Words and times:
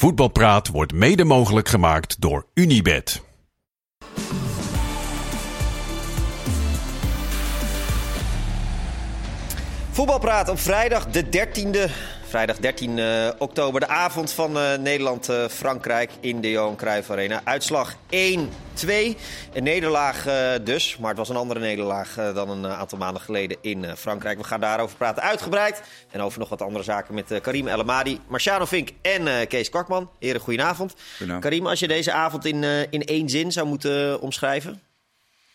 Voetbalpraat 0.00 0.68
wordt 0.68 0.92
mede 0.92 1.24
mogelijk 1.24 1.68
gemaakt 1.68 2.20
door 2.20 2.46
Unibed. 2.54 3.22
Voetbalpraat 9.90 10.48
op 10.48 10.58
vrijdag 10.58 11.06
de 11.06 11.24
13e. 11.24 11.90
Vrijdag 12.30 12.56
13 12.56 12.96
uh, 12.96 13.28
oktober, 13.38 13.80
de 13.80 13.88
avond 13.88 14.32
van 14.32 14.56
uh, 14.56 14.76
Nederland-Frankrijk 14.76 16.10
in 16.20 16.40
de 16.40 16.50
Johan 16.50 16.76
Cruijff 16.76 17.10
Arena. 17.10 17.40
Uitslag 17.44 17.94
1-2. 17.94 17.96
Een 18.08 19.62
nederlaag 19.62 20.26
uh, 20.26 20.52
dus, 20.64 20.96
maar 20.96 21.08
het 21.08 21.18
was 21.18 21.28
een 21.28 21.36
andere 21.36 21.60
nederlaag 21.60 22.14
dan 22.14 22.50
een 22.50 22.66
aantal 22.66 22.98
maanden 22.98 23.22
geleden 23.22 23.56
in 23.60 23.96
Frankrijk. 23.96 24.38
We 24.38 24.44
gaan 24.44 24.60
daarover 24.60 24.96
praten 24.96 25.22
uitgebreid. 25.22 25.82
En 26.10 26.20
over 26.20 26.38
nog 26.38 26.48
wat 26.48 26.62
andere 26.62 26.84
zaken 26.84 27.14
met 27.14 27.40
Karim 27.40 27.68
El 27.68 27.80
Amadi, 27.80 28.20
Marciano 28.28 28.64
Vink 28.64 28.90
en 29.02 29.48
Kees 29.48 29.68
Kwakman. 29.68 30.10
Heren, 30.18 30.40
goedenavond. 30.40 30.94
Goedenavond. 31.10 31.44
Karim, 31.44 31.66
als 31.66 31.80
je 31.80 31.88
deze 31.88 32.12
avond 32.12 32.44
in, 32.44 32.64
in 32.90 33.04
één 33.04 33.28
zin 33.28 33.52
zou 33.52 33.66
moeten 33.66 34.20
omschrijven, 34.20 34.82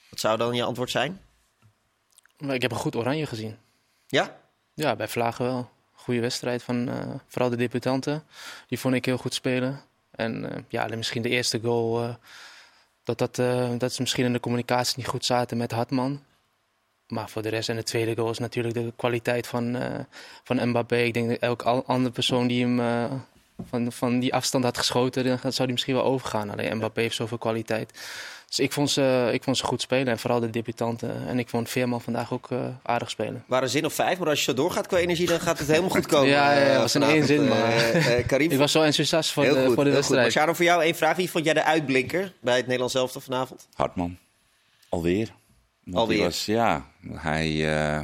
wat 0.09 0.19
zou 0.19 0.37
dan 0.37 0.53
je 0.53 0.63
antwoord 0.63 0.91
zijn? 0.91 1.21
Ik 2.47 2.61
heb 2.61 2.71
een 2.71 2.77
goed 2.77 2.95
oranje 2.95 3.25
gezien. 3.25 3.57
Ja? 4.07 4.37
Ja, 4.73 4.95
bij 4.95 5.07
Vlagen 5.07 5.45
wel 5.45 5.73
goede 6.05 6.19
wedstrijd 6.19 6.63
van 6.63 6.89
uh, 6.89 6.95
vooral 7.27 7.49
de 7.49 7.55
debutanten. 7.55 8.23
Die 8.67 8.79
vond 8.79 8.95
ik 8.95 9.05
heel 9.05 9.17
goed 9.17 9.33
spelen. 9.33 9.81
En 10.11 10.43
uh, 10.43 10.49
ja, 10.67 10.87
misschien 10.95 11.21
de 11.21 11.29
eerste 11.29 11.59
goal. 11.59 12.03
Uh, 12.03 12.15
dat, 13.03 13.17
dat, 13.17 13.35
dat 13.79 13.93
ze 13.93 14.01
misschien 14.01 14.25
in 14.25 14.33
de 14.33 14.39
communicatie 14.39 14.97
niet 14.97 15.07
goed 15.07 15.25
zaten 15.25 15.57
met 15.57 15.71
Hartman. 15.71 16.23
Maar 17.07 17.29
voor 17.29 17.41
de 17.41 17.49
rest, 17.49 17.69
en 17.69 17.75
de 17.75 17.83
tweede 17.83 18.15
goal 18.15 18.29
is 18.29 18.37
natuurlijk 18.37 18.73
de 18.73 18.93
kwaliteit 18.95 19.47
van, 19.47 19.77
van 20.43 20.69
Mbappé. 20.69 20.97
Ik 20.97 21.13
denk 21.13 21.29
dat 21.29 21.39
elke 21.39 21.63
andere 21.69 22.11
persoon 22.13 22.47
die 22.47 22.65
hem 22.65 22.79
van, 23.69 23.91
van 23.91 24.19
die 24.19 24.33
afstand 24.33 24.63
had 24.63 24.77
geschoten, 24.77 25.23
dan 25.23 25.37
zou 25.39 25.53
hij 25.55 25.71
misschien 25.71 25.95
wel 25.95 26.03
overgaan. 26.03 26.49
Alleen 26.49 26.75
Mbappé 26.75 27.01
heeft 27.01 27.15
zoveel 27.15 27.37
kwaliteit. 27.37 27.93
Dus 28.47 28.59
ik 28.59 28.71
vond, 28.71 28.89
ze, 28.89 29.29
ik 29.33 29.43
vond 29.43 29.57
ze 29.57 29.63
goed 29.63 29.81
spelen 29.81 30.07
en 30.07 30.19
vooral 30.19 30.39
de 30.39 30.49
debutanten. 30.49 31.27
En 31.27 31.39
ik 31.39 31.49
vond 31.49 31.69
Veerman 31.69 32.01
vandaag 32.01 32.33
ook 32.33 32.49
uh, 32.49 32.67
aardig 32.83 33.09
spelen. 33.09 33.43
Waren 33.47 33.69
zin 33.69 33.85
of 33.85 33.93
vijf, 33.93 34.19
maar 34.19 34.29
als 34.29 34.39
je 34.39 34.45
zo 34.45 34.53
doorgaat 34.53 34.87
qua 34.87 34.97
energie, 34.97 35.27
dan 35.27 35.39
gaat 35.39 35.59
het 35.59 35.67
helemaal 35.67 35.89
goed 35.89 36.05
komen. 36.05 36.29
ja, 36.37 36.51
ja, 36.51 36.71
ja 36.71 36.79
was 36.79 36.95
in 36.95 37.03
één 37.03 37.25
zin. 37.25 37.47
Maar 37.47 37.95
uh, 37.95 38.27
Karim, 38.27 38.51
ik 38.51 38.57
was 38.57 38.71
zo 38.71 38.81
enthousiast 38.81 39.31
voor, 39.31 39.43
heel 39.43 39.53
de, 39.53 39.65
goed, 39.65 39.73
voor 39.73 39.83
de 39.83 39.89
heel 39.89 39.99
wedstrijd. 39.99 40.31
Sharon, 40.31 40.55
voor 40.55 40.65
jou 40.65 40.83
één 40.83 40.95
vraag. 40.95 41.15
Wie 41.15 41.29
vond 41.29 41.45
jij 41.45 41.53
de 41.53 41.63
uitblinker 41.63 42.33
bij 42.41 42.55
het 42.55 42.65
Nederlands 42.65 42.95
elftal 42.95 43.21
vanavond? 43.21 43.67
Hartman. 43.73 44.17
Alweer. 44.89 45.33
Want 45.83 45.97
Alweer? 45.97 46.23
Was, 46.23 46.45
ja, 46.45 46.85
hij, 47.11 47.51
uh, 47.51 47.99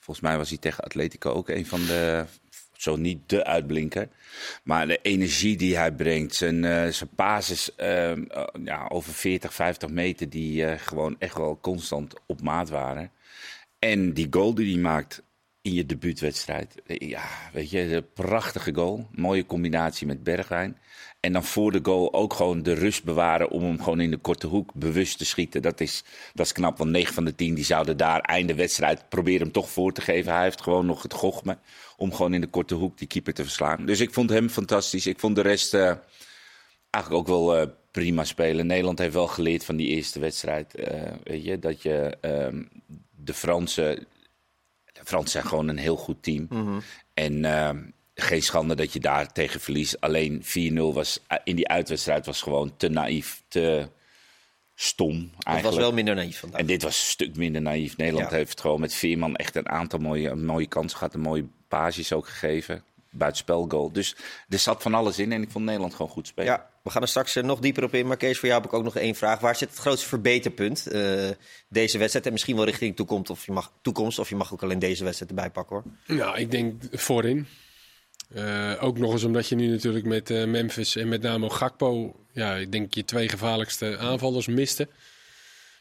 volgens 0.00 0.20
mij 0.20 0.36
was 0.36 0.48
hij 0.48 0.58
tegen 0.58 0.84
Atletico 0.84 1.30
ook 1.30 1.48
een 1.48 1.66
van 1.66 1.80
de 1.86 2.24
zo 2.78 2.96
niet 2.96 3.28
de 3.28 3.44
uitblinker. 3.44 4.08
Maar 4.62 4.86
de 4.86 4.98
energie 5.02 5.56
die 5.56 5.76
hij 5.76 5.92
brengt, 5.92 6.34
zijn, 6.34 6.62
uh, 6.62 6.86
zijn 6.86 7.10
basis 7.14 7.70
uh, 7.76 8.16
uh, 8.16 8.44
ja, 8.64 8.86
over 8.88 9.12
40, 9.12 9.54
50 9.54 9.90
meter, 9.90 10.30
die 10.30 10.78
gewoon 10.78 11.16
echt 11.18 11.36
wel 11.36 11.58
constant 11.60 12.14
op 12.26 12.42
maat 12.42 12.68
waren. 12.68 13.10
En 13.78 14.12
die 14.12 14.26
goal 14.30 14.54
die 14.54 14.72
hij 14.72 14.82
maakt 14.82 15.22
in 15.62 15.74
je 15.74 15.86
debuutwedstrijd. 15.86 16.74
Ja, 16.84 17.24
weet 17.52 17.70
je, 17.70 17.94
een 17.94 18.12
prachtige 18.12 18.74
goal. 18.74 19.08
Mooie 19.10 19.46
combinatie 19.46 20.06
met 20.06 20.22
Bergwijn. 20.22 20.78
En 21.20 21.32
dan 21.32 21.44
voor 21.44 21.72
de 21.72 21.80
goal 21.82 22.12
ook 22.14 22.34
gewoon 22.34 22.62
de 22.62 22.72
rust 22.72 23.04
bewaren 23.04 23.50
om 23.50 23.62
hem 23.62 23.82
gewoon 23.82 24.00
in 24.00 24.10
de 24.10 24.16
korte 24.16 24.46
hoek 24.46 24.74
bewust 24.74 25.18
te 25.18 25.24
schieten. 25.24 25.62
Dat 25.62 25.80
is, 25.80 26.04
dat 26.34 26.46
is 26.46 26.52
knap, 26.52 26.78
want 26.78 26.90
9 26.90 27.14
van 27.14 27.24
de 27.24 27.34
10 27.34 27.54
die 27.54 27.64
zouden 27.64 27.96
daar 27.96 28.20
einde 28.20 28.54
wedstrijd 28.54 29.08
proberen 29.08 29.40
hem 29.40 29.52
toch 29.52 29.70
voor 29.70 29.92
te 29.92 30.00
geven. 30.00 30.32
Hij 30.32 30.42
heeft 30.42 30.62
gewoon 30.62 30.86
nog 30.86 31.02
het 31.02 31.12
gochme 31.12 31.58
om 31.96 32.14
gewoon 32.14 32.34
in 32.34 32.40
de 32.40 32.46
korte 32.46 32.74
hoek 32.74 32.98
die 32.98 33.06
keeper 33.06 33.34
te 33.34 33.42
verslaan. 33.42 33.86
Dus 33.86 34.00
ik 34.00 34.12
vond 34.12 34.30
hem 34.30 34.48
fantastisch. 34.48 35.06
Ik 35.06 35.18
vond 35.18 35.34
de 35.34 35.42
rest 35.42 35.74
uh, 35.74 35.92
eigenlijk 36.90 37.22
ook 37.22 37.26
wel 37.36 37.60
uh, 37.60 37.66
prima 37.90 38.24
spelen. 38.24 38.66
Nederland 38.66 38.98
heeft 38.98 39.14
wel 39.14 39.26
geleerd 39.26 39.64
van 39.64 39.76
die 39.76 39.88
eerste 39.88 40.20
wedstrijd. 40.20 40.78
Uh, 40.78 40.86
weet 41.24 41.44
je, 41.44 41.58
dat 41.58 41.82
je 41.82 42.16
um, 42.20 42.68
de 43.16 43.34
Fransen... 43.34 44.06
De 44.92 45.04
Fransen 45.04 45.30
zijn 45.30 45.44
gewoon 45.44 45.68
een 45.68 45.78
heel 45.78 45.96
goed 45.96 46.22
team. 46.22 46.46
Mhm. 46.48 46.60
Mm 46.60 46.66
-hmm. 46.66 46.82
En 47.14 47.44
geen 48.20 48.42
schande 48.42 48.74
dat 48.74 48.92
je 48.92 49.00
daar 49.00 49.32
tegen 49.32 49.60
verliest. 49.60 50.00
Alleen 50.00 50.42
4-0 50.44 50.46
was 50.94 51.20
in 51.44 51.56
die 51.56 51.68
uitwedstrijd 51.68 52.26
was 52.26 52.42
gewoon 52.42 52.76
te 52.76 52.88
naïef, 52.88 53.42
te 53.48 53.88
stom. 54.74 55.12
Eigenlijk. 55.14 55.54
Het 55.54 55.64
was 55.64 55.76
wel 55.76 55.92
minder 55.92 56.14
naïef 56.14 56.38
vandaag. 56.38 56.60
En 56.60 56.66
dit 56.66 56.82
was 56.82 56.98
een 56.98 57.06
stuk 57.06 57.36
minder 57.36 57.62
naïef. 57.62 57.96
Nederland 57.96 58.30
Ja. 58.30 58.36
heeft 58.36 58.60
gewoon 58.60 58.80
met 58.80 58.94
Veerman 58.94 59.36
echt 59.36 59.56
een 59.56 59.68
aantal 59.68 59.98
mooie, 59.98 60.34
mooie 60.34 60.66
kansen 60.66 60.98
gehad. 60.98 61.14
Een 61.14 61.20
mooie 61.20 61.46
pages 61.68 62.12
ook 62.12 62.28
gegeven. 62.28 62.82
Buitenspelgoal. 63.10 63.92
Dus 63.92 64.16
er 64.48 64.58
zat 64.58 64.82
van 64.82 64.94
alles 64.94 65.18
in 65.18 65.32
en 65.32 65.42
ik 65.42 65.50
vond 65.50 65.64
Nederland 65.64 65.94
gewoon 65.94 66.10
goed 66.10 66.26
spelen. 66.26 66.52
Ja, 66.52 66.70
we 66.82 66.90
gaan 66.90 67.02
er 67.02 67.08
straks 67.08 67.36
eh, 67.36 67.44
nog 67.44 67.58
dieper 67.60 67.84
op 67.84 67.94
in. 67.94 68.06
Maar 68.06 68.16
Kees, 68.16 68.38
voor 68.38 68.48
jou 68.48 68.60
heb 68.60 68.70
ik 68.70 68.76
ook 68.76 68.84
nog 68.84 68.96
één 68.96 69.14
vraag. 69.14 69.40
Waar 69.40 69.56
zit 69.56 69.70
het 69.70 69.78
grootste 69.78 70.08
verbeterpunt 70.08 70.86
eh, 70.86 71.28
deze 71.68 71.98
wedstrijd? 71.98 72.26
En 72.26 72.32
misschien 72.32 72.56
wel 72.56 72.64
richting 72.64 72.96
toekomst 72.96 73.30
of, 73.30 73.46
je 73.46 73.52
mag, 73.52 73.72
toekomst. 73.82 74.18
Of 74.18 74.28
je 74.28 74.36
mag 74.36 74.52
ook 74.52 74.62
alleen 74.62 74.78
deze 74.78 75.04
wedstrijd 75.04 75.30
erbij 75.30 75.50
pakken 75.50 75.76
hoor. 75.76 76.16
Nou, 76.16 76.38
ik 76.38 76.50
denk 76.50 76.82
voorin. 76.92 77.46
Eh, 78.34 78.72
ook 78.80 78.98
nog 78.98 79.12
eens 79.12 79.24
omdat 79.24 79.48
je 79.48 79.54
nu 79.54 79.66
natuurlijk 79.66 80.04
met 80.04 80.30
eh, 80.30 80.44
Memphis 80.44 80.96
en 80.96 81.08
met 81.08 81.22
name 81.22 81.50
Gakpo... 81.50 82.16
Ja, 82.32 82.54
ik 82.54 82.72
denk 82.72 82.94
je 82.94 83.04
twee 83.04 83.28
gevaarlijkste 83.28 83.96
aanvallers 83.98 84.46
miste. 84.46 84.88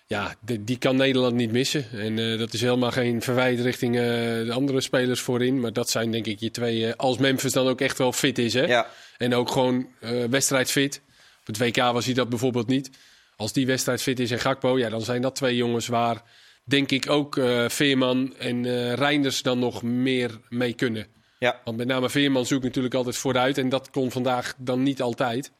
Ja, 0.07 0.35
de- 0.45 0.63
die 0.63 0.77
kan 0.77 0.95
Nederland 0.95 1.35
niet 1.35 1.51
missen. 1.51 1.85
En 1.91 2.19
eh, 2.19 2.37
dat 2.39 2.53
is 2.53 2.61
helemaal 2.61 2.91
geen 2.91 3.21
verwijt 3.21 3.59
richting 3.59 3.95
de 3.95 4.51
andere 4.53 4.81
spelers 4.81 5.21
voorin. 5.21 5.59
Maar 5.59 5.73
dat 5.73 5.89
zijn 5.89 6.11
denk 6.11 6.25
ik 6.25 6.39
je 6.39 6.51
twee... 6.51 6.93
als 6.93 7.17
Memphis 7.17 7.51
dan 7.51 7.67
ook 7.67 7.81
echt 7.81 7.97
wel 7.97 8.11
fit 8.11 8.37
is, 8.37 8.53
hè? 8.53 8.65
Ja, 8.65 8.87
En 9.17 9.33
ook 9.35 9.51
gewoon 9.51 9.87
wedstrijdfit. 10.29 11.01
Op 11.39 11.45
het 11.47 11.57
WK 11.57 11.75
was 11.77 12.05
hij 12.05 12.13
dat 12.13 12.29
bijvoorbeeld 12.29 12.67
niet. 12.67 12.89
Als 13.35 13.53
die 13.53 13.65
wedstrijd 13.65 14.01
fit 14.01 14.19
is 14.19 14.31
en 14.31 14.39
Gakpo, 14.39 14.77
ja, 14.77 14.89
dan 14.89 15.01
zijn 15.01 15.21
dat 15.21 15.35
twee 15.35 15.55
jongens 15.55 15.87
waar 15.87 16.21
denk 16.63 16.91
ik 16.91 17.09
ook 17.09 17.39
Veerman 17.67 18.35
en 18.37 18.95
Reinders 18.95 19.41
dan 19.41 19.59
nog 19.59 19.83
meer 19.83 20.39
mee 20.49 20.73
kunnen. 20.73 21.07
Ja. 21.39 21.61
Want 21.63 21.77
met 21.77 21.87
name 21.87 22.09
Veerman 22.09 22.45
zoekt 22.45 22.63
natuurlijk 22.63 22.93
altijd 22.93 23.17
vooruit 23.17 23.57
en 23.57 23.69
dat 23.69 23.89
kon 23.89 24.11
vandaag 24.11 24.53
dan 24.57 24.83
niet 24.83 25.01
altijd. 25.01 25.51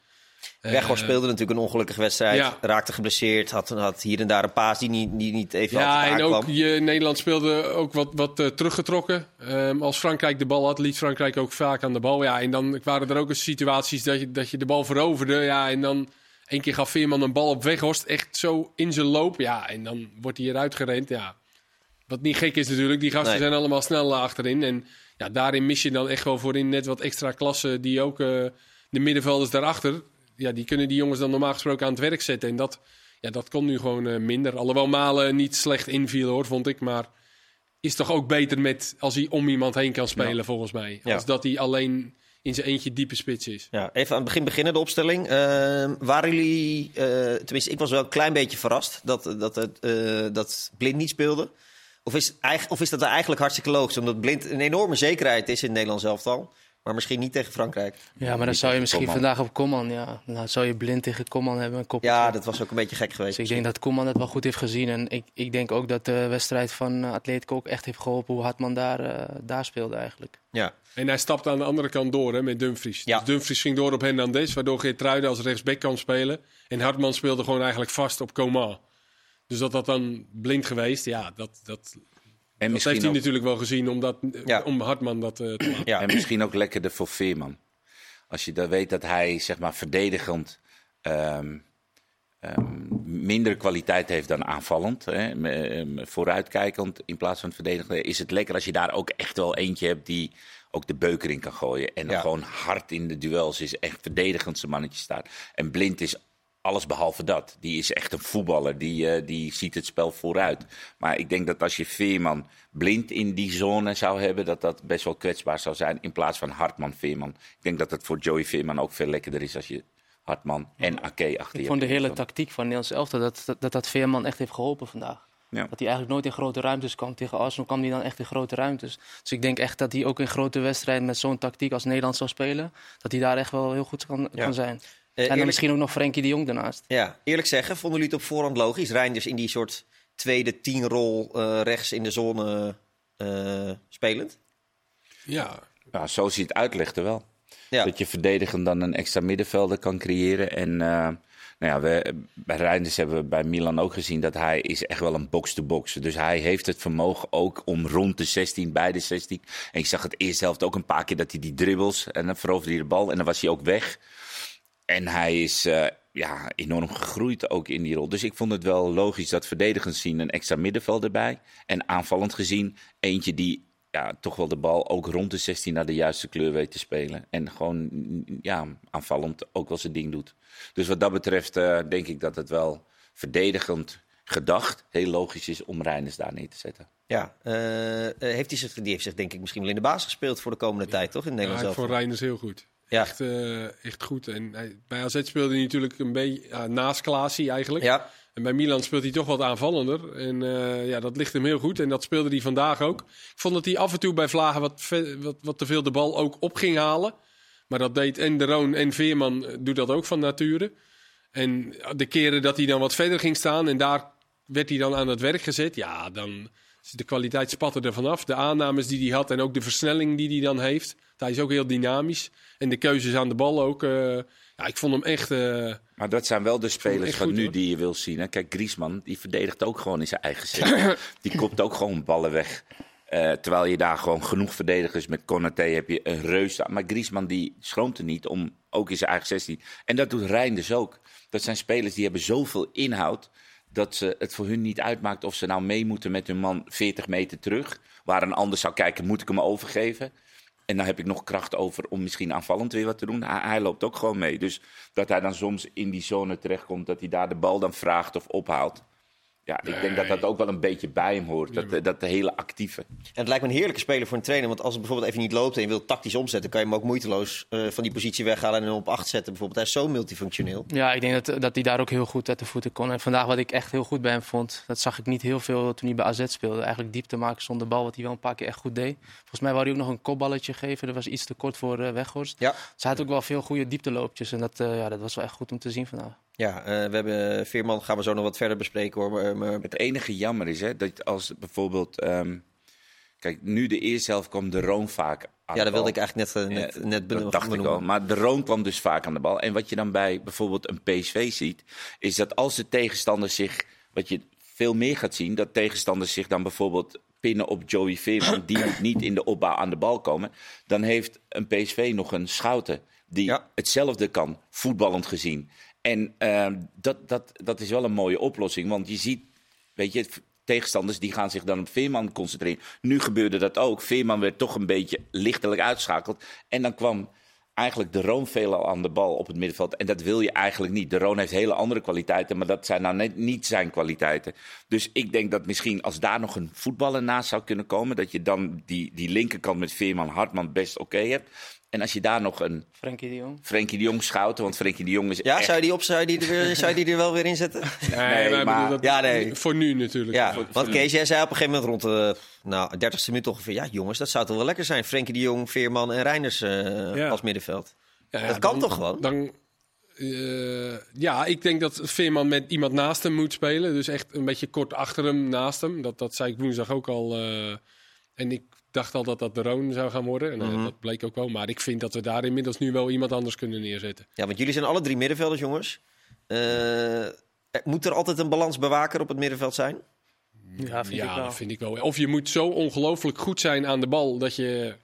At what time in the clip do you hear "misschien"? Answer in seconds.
56.96-57.20, 58.80-59.06, 86.14-86.42, 135.46-135.72, 189.40-189.62, 252.02-252.34, 335.46-335.82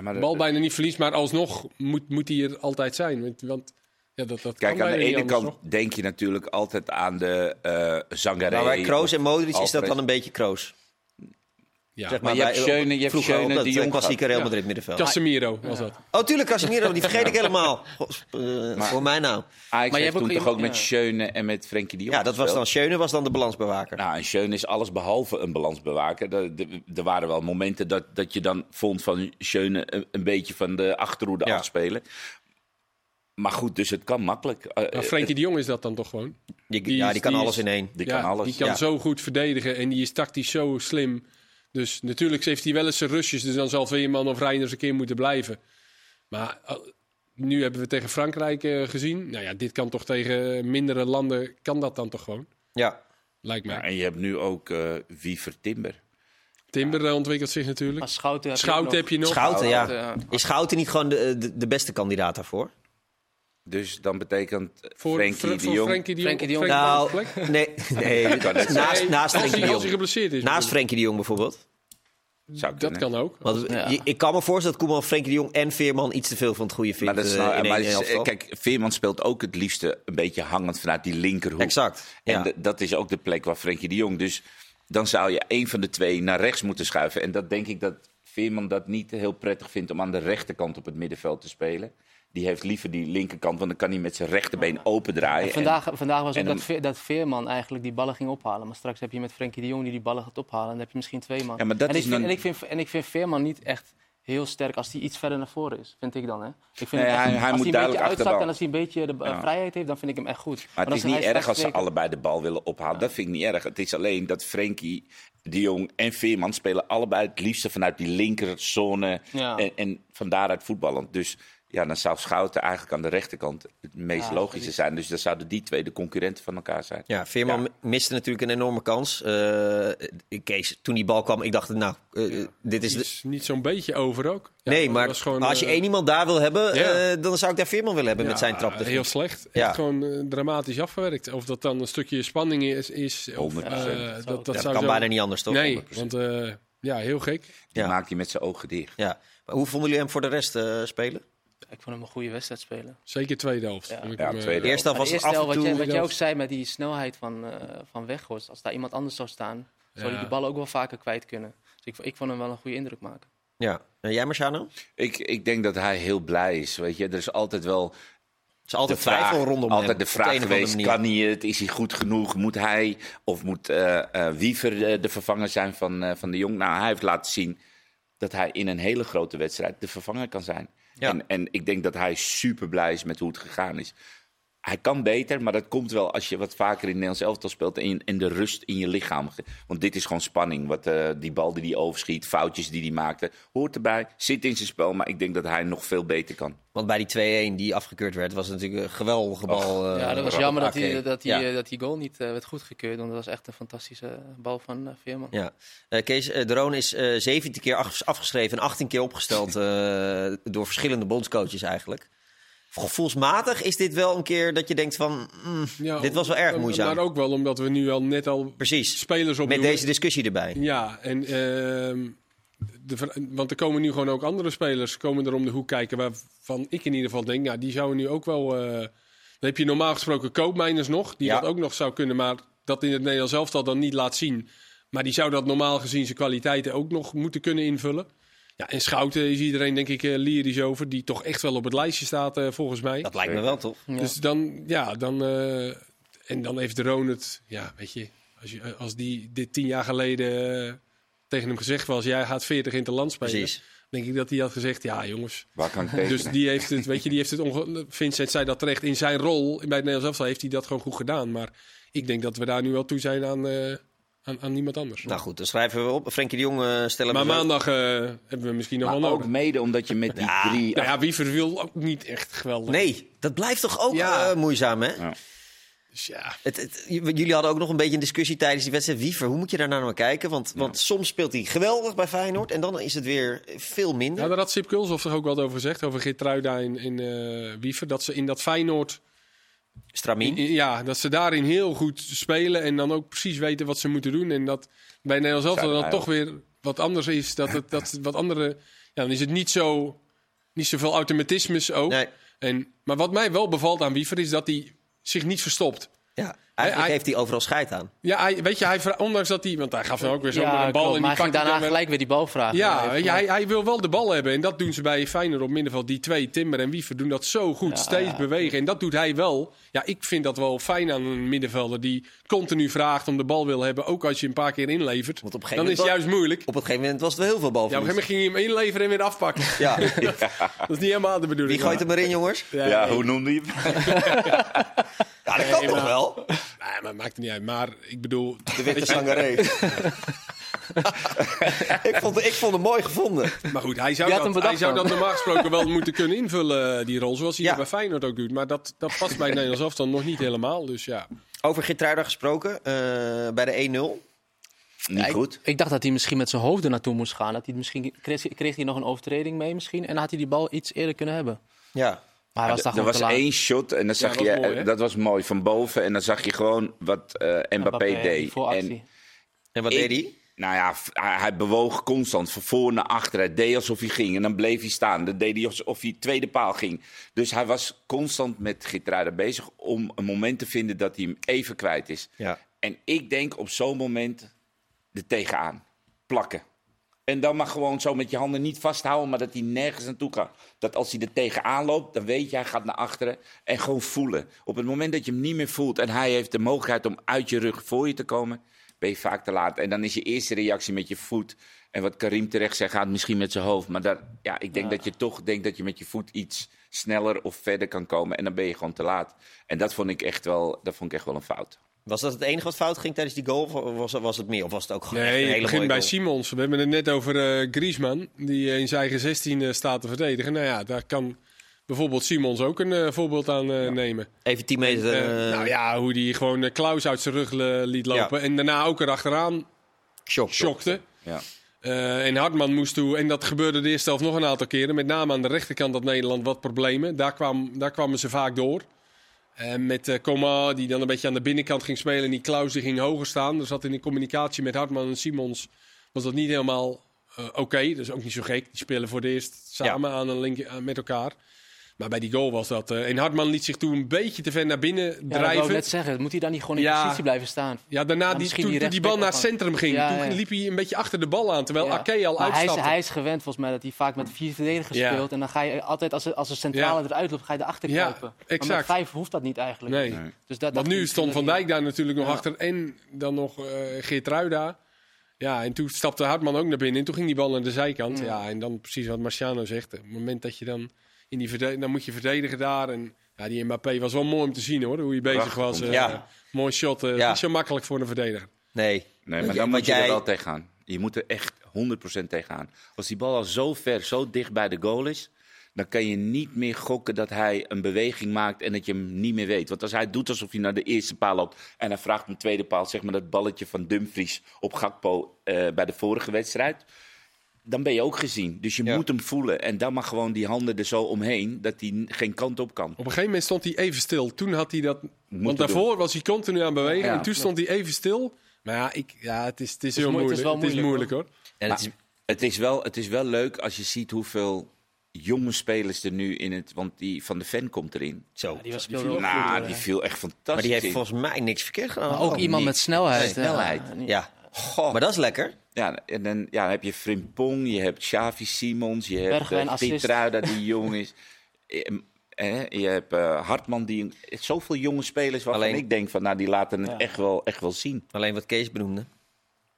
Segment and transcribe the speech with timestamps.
[0.00, 0.98] maar de bal bijna niet verliest.
[0.98, 3.22] Maar alsnog moet, moet hij er altijd zijn.
[3.22, 3.72] Want, want
[4.14, 7.56] ja, dat, dat Kijk, kan aan de ene kant denk je natuurlijk altijd aan de
[7.62, 8.54] eh Zangaré.
[8.54, 10.74] Nou, bij Kroos en Modric is dat dan een beetje Kroos.
[12.00, 12.08] Ja.
[12.08, 13.90] Zeg Maar je hebt bij- Schöne, je hebt vroeger Schöne, op dat, de eh, Jong
[13.90, 14.44] klassieke Real Ja.
[14.44, 14.98] Madrid middenveld.
[14.98, 15.92] Casemiro was dat.
[16.10, 17.82] Oh, tuurlijk, Casemiro, die vergeet ik helemaal.
[18.30, 19.42] Eh, voor mij nou.
[19.70, 20.76] Ajax Maar je hebt toen ook toch ook met.
[20.76, 22.66] Schöne en met Frenkie de Jong Ja, dat was dan.
[22.66, 23.96] Schöne was dan de balansbewaker.
[23.96, 26.34] Nou, en Schöne is alles behalve een balansbewaker.
[26.94, 30.76] Er, waren wel momenten dat, dat je dan vond van Schöne een, een beetje van
[30.76, 31.56] de achterhoede Ja.
[31.56, 32.02] afspelen.
[33.34, 34.64] Maar goed, dus het kan makkelijk.
[34.64, 36.34] Eh, Maar Frenkie de Jong is dat dan toch gewoon?
[36.68, 37.88] Die, die ja, is- die kan die alles is- in één.
[37.94, 38.44] Die Ja, kan alles.
[38.46, 38.74] Die kan ja.
[38.74, 41.24] zo goed verdedigen en die is tactisch zo slim.
[41.72, 43.42] Dus natuurlijk heeft hij wel eens zijn rustjes.
[43.42, 45.58] Dus dan zal Veerman of Reinders een keer moeten blijven.
[46.28, 46.76] Maar eh,
[47.34, 49.30] nu hebben we tegen Frankrijk eh, gezien.
[49.30, 51.54] Nou ja, dit kan toch tegen mindere landen.
[51.62, 52.46] Kan dat dan toch gewoon?
[52.72, 53.02] Ja.
[53.40, 53.76] Lijkt mij.
[53.76, 56.02] Ja, en je hebt nu ook eh Wiever Timber.
[56.70, 57.98] Timber ontwikkelt zich natuurlijk.
[57.98, 58.92] Maar Schouten heb je nog.
[58.92, 59.28] heb je nog.
[59.28, 60.16] Schouten, ja.
[60.30, 62.70] Is Schouten niet gewoon de, de, de beste kandidaat daarvoor?
[63.64, 65.88] Dus dan betekent Voor, Frenkie voor, de voor Jong...
[65.88, 66.36] Frenkie de Jong.
[66.38, 66.66] Frenkie de Jong.
[66.66, 67.48] Nou, op de plek?
[67.48, 67.68] nee,
[68.04, 68.36] nee.
[68.36, 69.90] kan net naast, naast als hij- Frenkie de Als hij Jong.
[69.90, 70.42] geblesseerd is.
[70.42, 71.68] Naast Frenkie de Jong bijvoorbeeld.
[72.52, 73.00] Zou Dat kunnen.
[73.00, 73.36] kan ook.
[73.38, 73.88] Want Ja.
[73.88, 76.54] je- ik kan me voorstellen dat Koeman, Frenkie de Jong en Veerman iets te veel
[76.54, 78.22] van het goede vindt Maar dat is eh, nou, in maar één is- elftal.
[78.22, 81.60] kijk, Veerman speelt ook het liefste een beetje hangend vanuit die linkerhoek.
[81.60, 82.16] Exact.
[82.24, 82.52] En Ja.
[82.56, 84.18] dat is ook de plek waar Frenkie de Jong.
[84.18, 84.42] Dus
[84.86, 87.22] dan zou je één van de twee naar rechts moeten schuiven.
[87.22, 90.76] En dat denk ik dat Veerman dat niet heel prettig vindt om aan de rechterkant
[90.76, 91.92] op het middenveld te spelen.
[92.32, 95.52] Die heeft liever die linkerkant, want dan kan hij met zijn rechterbeen open draaien.
[95.52, 98.66] Vandaag, vandaag was ook dat, dat Veerman eigenlijk die ballen ging ophalen.
[98.66, 100.64] Maar straks heb je met Frenkie de Jong die die ballen gaat ophalen.
[100.64, 101.56] En dan heb je misschien twee man.
[101.56, 103.42] Ja, maar dat en, is ik vind, dan- en, ik vind, en ik vind Veerman
[103.42, 105.96] niet echt heel sterk als hij iets verder naar voren is.
[106.00, 106.42] Vind ik dan.
[106.42, 106.48] Hè?
[106.48, 109.06] Ik vind Nee, echt- hij- moet hij een beetje uitzakt en als hij een beetje
[109.06, 109.40] de eh, Ja.
[109.40, 110.66] vrijheid heeft, dan vind ik hem echt goed.
[110.74, 113.00] Maar het is niet erg als ze allebei de bal willen ophalen.
[113.00, 113.62] Dat vind ik niet erg.
[113.62, 115.06] Het is alleen dat Frenkie,
[115.42, 119.20] de Jong en Veerman spelen allebei het liefste vanuit die linkerzone.
[119.32, 119.56] Ja.
[119.56, 121.12] En, en van daaruit voetballend.
[121.12, 121.36] Dus
[121.70, 124.74] ja, dan zou Schouten eigenlijk aan de rechterkant het meest Ja, logische precies.
[124.74, 124.94] zijn.
[124.94, 127.02] Dus dan zouden die twee de concurrenten van elkaar zijn.
[127.06, 127.68] Ja, Veerman Ja.
[127.88, 129.22] miste natuurlijk een enorme kans.
[129.22, 129.88] Eh,
[130.44, 133.00] Kees, toen die bal kwam, ik dacht, nou, eh, dit is de...
[133.00, 134.52] Is niet zo'n beetje over ook.
[134.62, 137.10] Ja, nee, maar gewoon, als je eh, één iemand daar wil hebben, ja.
[137.10, 138.78] eh, dan zou ik daar Veerman willen hebben met zijn trap.
[138.78, 139.48] Heel slecht.
[139.52, 141.32] Echt gewoon eh, dramatisch afgewerkt.
[141.32, 142.90] Of dat dan een stukje spanning is.
[142.90, 143.56] is of, 100%.
[143.66, 145.54] eh, Ja, dat, dat dat zou kan zo- bijna niet anders, toch?
[145.54, 147.40] Nee, want eh, ja, heel gek.
[147.42, 147.88] Die Ja.
[147.88, 148.92] maakt hij met zijn ogen dicht.
[148.96, 149.18] Ja.
[149.46, 151.22] Maar hoe vonden jullie hem voor de rest eh, spelen?
[151.68, 152.96] Ik vond hem een goede wedstrijd spelen.
[153.02, 153.88] Zeker tweede helft.
[153.88, 154.00] Ja.
[154.00, 155.86] Hem, eh, tweede De eerste helft was de het eerste af en helft, wat, wat
[155.94, 158.48] jij ook zei met die snelheid van, eh van Weghorst.
[158.48, 160.20] Als daar iemand anders zou staan, zou hij Ja.
[160.20, 161.54] die ballen ook wel vaker kwijt kunnen.
[161.76, 163.30] Dus ik, ik vond hem wel een goede indruk maken.
[163.56, 163.80] Ja.
[164.00, 164.68] En jij, Marciano?
[164.94, 166.76] Ik, ik denk dat hij heel blij is.
[166.76, 167.08] Weet je?
[167.08, 170.38] Er is altijd wel Er is altijd de vraag, twijfel rondom altijd hem, de vraag
[170.38, 171.44] geweest: kan hij het?
[171.44, 172.34] Is hij goed genoeg?
[172.34, 176.56] Moet hij of moet eh eh, Wiever de vervanger zijn van, eh, van de Jong?
[176.56, 177.58] Nou, hij heeft laten zien
[178.18, 180.68] dat hij in een hele grote wedstrijd de vervanger kan zijn.
[181.00, 181.08] Ja.
[181.08, 183.94] En, en ik denk dat hij super blij is met hoe het gegaan is.
[184.60, 187.48] Hij kan beter, maar dat komt wel als je wat vaker in het Nederlands elftal
[187.50, 189.28] speelt en, de rust in je lichaam.
[189.66, 190.66] Want dit is gewoon spanning.
[190.66, 194.56] Wat, eh, die bal die hij overschiet, foutjes die hij maakte, hoort erbij, zit in
[194.56, 194.92] zijn spel.
[194.92, 196.56] Maar ik denk dat hij nog veel beter kan.
[196.72, 197.06] Want bij die
[197.52, 199.94] 2-1 die afgekeurd werd, was het natuurlijk een geweldige bal.
[199.94, 201.42] eh, ja, dat was jammer dat die, dat, die, Ja.
[201.42, 202.96] eh, dat die goal niet werd goedgekeurd.
[202.96, 205.28] Want dat was echt een fantastische bal van Veerman.
[205.30, 205.50] Ja.
[205.88, 210.32] Eh, Kees, de Roon is eh 17 keer af- afgeschreven en 18 keer opgesteld eh,
[210.52, 212.08] door verschillende bondscoaches eigenlijk.
[212.70, 216.36] Gevoelsmatig is dit wel een keer dat je denkt van, mm, ja, dit was wel
[216.36, 216.86] erg moeizaam.
[216.94, 220.24] Maar ook wel omdat we nu al net al Precies, spelers op met deze discussie
[220.24, 220.56] erbij.
[220.58, 222.08] Ja, en, ehm,
[222.84, 225.98] de, want er komen nu gewoon ook andere spelers komen er om de hoek kijken.
[225.98, 228.56] Waarvan ik in ieder geval denk, nou, die zouden nu ook wel.
[228.56, 228.70] eh,
[229.40, 231.40] dan heb je normaal gesproken koopmijners nog, die Ja.
[231.40, 234.48] dat ook nog zou kunnen, maar dat in het Nederlands elftal dan niet laat zien.
[234.90, 238.06] Maar die zou dat normaal gezien zijn kwaliteiten ook nog moeten kunnen invullen.
[238.60, 241.64] Ja, en Schouten is iedereen denk ik eh, lyrisch over, die toch echt wel op
[241.64, 243.02] het lijstje staat eh, volgens mij.
[243.02, 243.76] Dat lijkt me wel toch?
[243.86, 243.96] Ja.
[243.96, 245.24] Dus dan, ja, dan.
[245.24, 245.66] eh,
[246.26, 247.42] en dan heeft de Roon het.
[247.46, 248.08] Ja, weet je.
[248.40, 250.80] Als, je, als die dit tien jaar geleden
[251.28, 253.32] tegen hem gezegd was: jij gaat 40 in het land spelen.
[253.34, 253.62] Precies.
[253.90, 255.46] Denk ik dat hij had gezegd: ja, jongens.
[255.52, 256.08] Waar kan ik tegen?
[256.08, 257.40] Dus die heeft het, weet je, die heeft het.
[257.40, 258.82] onge- Vincent zei dat terecht.
[258.82, 261.30] In zijn rol bij het Nederlands elftal heeft hij dat gewoon goed gedaan.
[261.32, 261.48] Maar
[261.92, 263.74] ik denk dat we daar nu wel toe zijn aan, eh,
[264.22, 265.02] aan, aan niemand anders.
[265.04, 266.12] Nou goed, dan schrijven we op.
[266.12, 267.74] Frenkie de Jong eh, stellen maar maandag eh,
[268.26, 269.30] hebben we misschien nog maar wel ook nodig.
[269.32, 270.48] mede omdat je met die Ja.
[270.48, 270.74] drie...
[270.74, 272.70] Nou ja, Wiever wil ook niet echt geweldig.
[272.70, 274.30] Nee, dat blijft toch ook Ja.
[274.30, 274.94] eh, moeizaam, hè?
[274.94, 275.14] Ja.
[275.90, 276.36] Dus ja.
[276.42, 278.98] Het, jullie hadden ook nog een beetje een discussie tijdens die wedstrijd.
[279.00, 280.30] Wiever, hoe moet je daar nou naar kijken?
[280.30, 284.22] Want, want soms speelt hij geweldig bij Feyenoord en dan is het weer veel minder.
[284.22, 287.54] Ja, daar had Sip Kulshoff toch ook wat over gezegd, over Geertruida en, en eh,
[287.60, 287.86] Wiever.
[287.86, 289.00] Dat ze in dat Feyenoord,
[290.36, 294.12] Ja, dat ze daarin heel goed spelen en dan ook precies weten wat ze moeten
[294.12, 294.30] doen.
[294.30, 294.68] En dat
[295.02, 297.34] bij Nederlands elftal dan toch weer wat anders is.
[297.34, 298.56] Dat het dat wat andere,
[298.94, 300.00] ja, dan is het niet zo,
[300.52, 301.90] niet zoveel automatismes ook.
[301.90, 302.06] Nee.
[302.38, 305.90] En, maar wat mij wel bevalt aan Wiever is dat hij zich niet verstopt.
[306.14, 307.90] Ja, eigenlijk hij- heeft hij overal scheid aan.
[308.00, 309.56] Ja, hij, weet je, hij, ondanks dat hij...
[309.56, 311.32] Want hij gaf dan ook weer zomaar Ja, een bal klopt, en maar die hij
[311.32, 312.56] ging pakte daarna gelijk weer die bal vragen.
[312.56, 314.32] Ja, Hij weet je, heeft hij, hij wil wel de bal hebben.
[314.32, 315.86] En dat doen ze bij Feyenoord op middenveld.
[315.86, 317.70] Die twee, Timber en Wiever, doen dat zo goed.
[317.70, 318.16] Ja, steeds ja.
[318.16, 318.58] bewegen.
[318.58, 319.52] En dat doet hij wel.
[319.70, 323.46] Ja, ik vind dat wel fijn aan een middenvelder die continu vraagt om de bal
[323.46, 323.86] wil hebben.
[323.86, 325.20] Ook als je een paar keer inlevert.
[325.20, 326.42] Want op een gegeven Dan is het moment juist moeilijk.
[326.46, 328.18] Op een gegeven moment was het wel heel veel Ja, op een gegeven moment ging
[328.18, 329.44] hij hem inleveren en weer afpakken.
[329.58, 331.58] Ja, Dat is niet helemaal de bedoeling.
[331.58, 332.44] Wie gooit hem erin, jongens?
[332.50, 333.74] Ja, hoe noemde je hem?
[335.24, 336.26] Ja, dat kan toch wel?
[336.58, 337.42] Nee, maar maakt het niet uit.
[337.42, 338.36] Maar ik bedoel...
[338.56, 339.36] De witte zangaree.
[341.82, 343.30] ik, vond, ik vond hem mooi gevonden.
[343.52, 344.82] Maar goed, hij zou, dat, hem hij zou dan?
[344.82, 347.16] dat normaal gesproken wel moeten kunnen invullen, die rol.
[347.16, 347.50] Zoals hij Ja.
[347.54, 348.30] dat bij Feyenoord ook doet.
[348.32, 350.66] Maar dat, dat past bij het Nederlands afstand nog niet helemaal.
[350.66, 351.06] Dus ja.
[351.40, 352.62] Over Geertruida gesproken, eh,
[353.34, 354.08] bij de 1-0.
[354.86, 355.40] Niet ik- goed.
[355.42, 357.32] Ik dacht dat hij misschien met zijn hoofd er naartoe moest gaan.
[357.32, 359.80] Dat hij misschien, kreeg, kreeg hij nog een overtreding mee misschien.
[359.82, 361.38] En dan had hij die bal iets eerder kunnen hebben.
[361.72, 362.02] Ja,
[362.32, 364.62] Maar was er was één shot en dan zag dat je, was mooi, hè?
[364.64, 365.82] dat was mooi van boven.
[365.82, 368.32] En dan zag je gewoon wat eh Mbappé, deed.
[368.34, 368.82] En
[369.52, 370.14] en wat Ik- deed hij?
[370.34, 373.18] Nou ja, hij, hij bewoog constant van voor naar achter.
[373.18, 375.04] Hij deed alsof hij ging en dan bleef hij staan.
[375.04, 376.80] Dan deed hij alsof hij tweede paal ging.
[377.12, 381.16] Dus hij was constant met Gitruiden bezig om een moment te vinden dat hij hem
[381.20, 382.08] even kwijt is.
[382.16, 382.38] Ja.
[382.58, 384.34] En ik denk op zo'n moment
[384.92, 385.64] er tegenaan.
[386.06, 386.42] Plakken.
[387.10, 390.10] En dan maar gewoon zo met je handen niet vasthouden, maar dat hij nergens naartoe
[390.10, 390.28] kan.
[390.58, 393.16] Dat als hij er tegenaan loopt, dan weet je, hij gaat naar achteren.
[393.44, 394.28] En gewoon voelen.
[394.44, 396.98] Op het moment dat je hem niet meer voelt en hij heeft de mogelijkheid om
[397.04, 398.40] uit je rug voor je te komen,
[398.78, 399.58] ben je vaak te laat.
[399.58, 401.36] En dan is je eerste reactie met je voet.
[401.70, 403.68] En wat Karim terecht zegt, gaat misschien met zijn hoofd.
[403.68, 406.48] Maar daar, ja, ik denk dat je toch denkt dat je met je voet iets
[406.68, 408.16] sneller of verder kan komen.
[408.16, 409.14] En dan ben je gewoon te laat.
[409.46, 411.58] En dat vond ik echt wel, dat vond ik echt wel een fout.
[411.84, 413.42] Was dat het enige wat fout ging tijdens die goal?
[413.42, 414.44] Of was, was het meer?
[414.44, 415.88] Of was het ook gewoon Nee, een het begint bij goal?
[415.88, 416.30] Simons.
[416.30, 419.88] We hebben het net over eh Griezmann, die in zijn eigen 16 eh, staat te
[419.88, 420.32] verdedigen.
[420.32, 421.16] Nou ja, daar kan
[421.66, 424.08] bijvoorbeeld Simons ook een eh, voorbeeld aan eh, nemen.
[424.22, 425.08] Even 10 meter.
[425.30, 427.30] Nou ja, hoe die gewoon Klaus uit zijn rug
[427.66, 428.20] liet lopen.
[428.20, 429.46] En daarna ook erachteraan
[430.04, 430.32] shock.
[430.32, 430.80] schokte.
[431.02, 431.20] Ja.
[431.60, 434.74] Eh, en Hartman moest toe, en dat gebeurde de eerste helft nog een aantal keren.
[434.74, 436.96] Met name aan de rechterkant had Nederland wat problemen.
[436.96, 438.62] Daar, kwam, daar kwamen ze vaak door.
[439.40, 442.04] En met eh Coman, die dan een beetje aan de binnenkant ging spelen.
[442.04, 443.38] En die Klaus die ging hoger staan.
[443.38, 445.48] Dus dat in de communicatie met Hartman en Simons
[445.92, 446.80] was dat niet helemaal
[447.16, 447.68] eh, oké.
[447.68, 448.44] Dat is ook niet zo gek.
[448.44, 451.12] Die spelen voor het eerst samen aan een link, met elkaar.
[451.80, 452.70] Maar bij die goal was dat.
[452.70, 455.44] eh, en Hartman liet zich toen een beetje te ver naar binnen Ja, dat drijven.
[455.44, 456.00] ik net zeggen.
[456.02, 456.82] Moet hij dan niet gewoon in Ja.
[456.82, 457.58] positie blijven staan?
[457.68, 460.14] Ja, daarna die, toen, die toen die bal naar het centrum ging, Ja, toen ja.
[460.14, 461.44] liep hij een beetje achter de bal aan.
[461.44, 461.72] Terwijl Ja.
[461.78, 462.68] Ake al Maar hij is, uitstapte.
[462.68, 464.92] hij is gewend volgens mij dat hij vaak met vier verdedigers Ja.
[464.92, 465.12] speelt.
[465.12, 466.86] En dan ga je altijd, als, als een centrale Ja.
[466.88, 468.12] eruit loopt, ga je erachter Ja, kruipen.
[468.16, 468.56] Maar exact.
[468.56, 469.74] met vijf hoeft dat niet eigenlijk.
[469.74, 469.90] Nee.
[469.90, 470.10] Nee.
[470.26, 472.36] Dus dat, Want dat nu stond Van Dijk daar natuurlijk nog achter.
[472.36, 473.44] En dan nog eh
[473.80, 474.58] Geert Ruida.
[475.18, 476.78] Ja, en toen stapte Hartman ook naar binnen.
[476.78, 477.98] En toen ging die bal naar de zijkant.
[477.98, 479.64] Ja, en dan precies wat Marciano zegt.
[479.74, 480.70] Op het moment dat je dan
[481.10, 482.68] in die dan moet je verdedigen daar.
[482.68, 484.78] En ja, die Mbappé was wel mooi om te zien hoor.
[484.80, 485.60] Hoe hij bezig Prachtig was.
[485.60, 486.00] eh, zien.
[486.32, 486.82] Mooi shot.
[486.82, 487.08] eh, Ja.
[487.08, 488.28] Niet zo makkelijk voor een verdediger.
[488.52, 488.72] Nee.
[489.04, 490.48] Nee, maar dan jij- moet je er wel tegenaan.
[490.64, 492.50] Je moet er echt 100% tegenaan.
[492.74, 495.10] Als die bal al zo ver, zo dicht bij de goal is,
[495.54, 499.00] dan kan je niet meer gokken dat hij een beweging maakt en dat je hem
[499.00, 499.48] niet meer weet.
[499.48, 502.16] Want als hij doet alsof hij naar de eerste paal loopt en hij vraagt een
[502.16, 506.64] tweede paal, zeg maar dat balletje van Dumfries op Gakpo eh, bij de vorige wedstrijd,
[507.42, 508.38] dan ben je ook gezien.
[508.40, 508.76] Dus je Ja.
[508.76, 512.14] moet hem voelen en dan mag gewoon die handen er zo omheen dat hij geen
[512.14, 512.70] kant op kan.
[512.70, 514.14] Op een gegeven moment stond hij even stil.
[514.14, 514.78] Toen had hij dat...
[515.08, 515.34] want doen.
[515.34, 516.88] daarvoor was hij continu aan het bewegen.
[516.88, 516.94] Ja.
[516.96, 518.14] En toen stond hij even stil.
[518.42, 520.16] Maar ja, ik, ja het is, het is heel het moeilijk.
[520.18, 521.06] is wel Het is moeilijk, moeilijk hoor.
[521.38, 521.68] En het is,
[522.04, 524.50] het, is wel, het is wel leuk als je ziet hoeveel
[524.92, 526.52] jonge spelers er nu in het...
[526.54, 528.04] Want die Van de Ven komt erin.
[528.12, 528.38] zo.
[528.42, 530.72] Die was ook goed, Nou, die viel echt fantastisch Maar die heeft in.
[530.72, 531.90] volgens mij niks verkeerd gedaan.
[531.90, 532.46] Maar ook Oh, iemand niet.
[532.52, 533.00] met snelheid.
[533.02, 533.62] Nee, snelheid.
[533.86, 534.10] Ja.
[534.32, 534.72] Goh.
[534.72, 535.34] Maar dat is lekker.
[535.52, 539.46] Ja, en dan, ja, dan heb je Frimpong, je hebt Xavi Simons, je hebt uh,
[539.48, 539.70] assist.
[539.70, 540.94] Pietrauda die jong is.
[541.46, 545.88] Eh, eh, je hebt eh, Hartman, die een- zoveel jonge spelers waarvan Alleen- ik denk
[545.88, 546.78] van, nou, die laten het Ja.
[546.78, 547.86] echt, wel, echt wel zien.
[547.90, 548.80] Alleen wat Kees benoemde.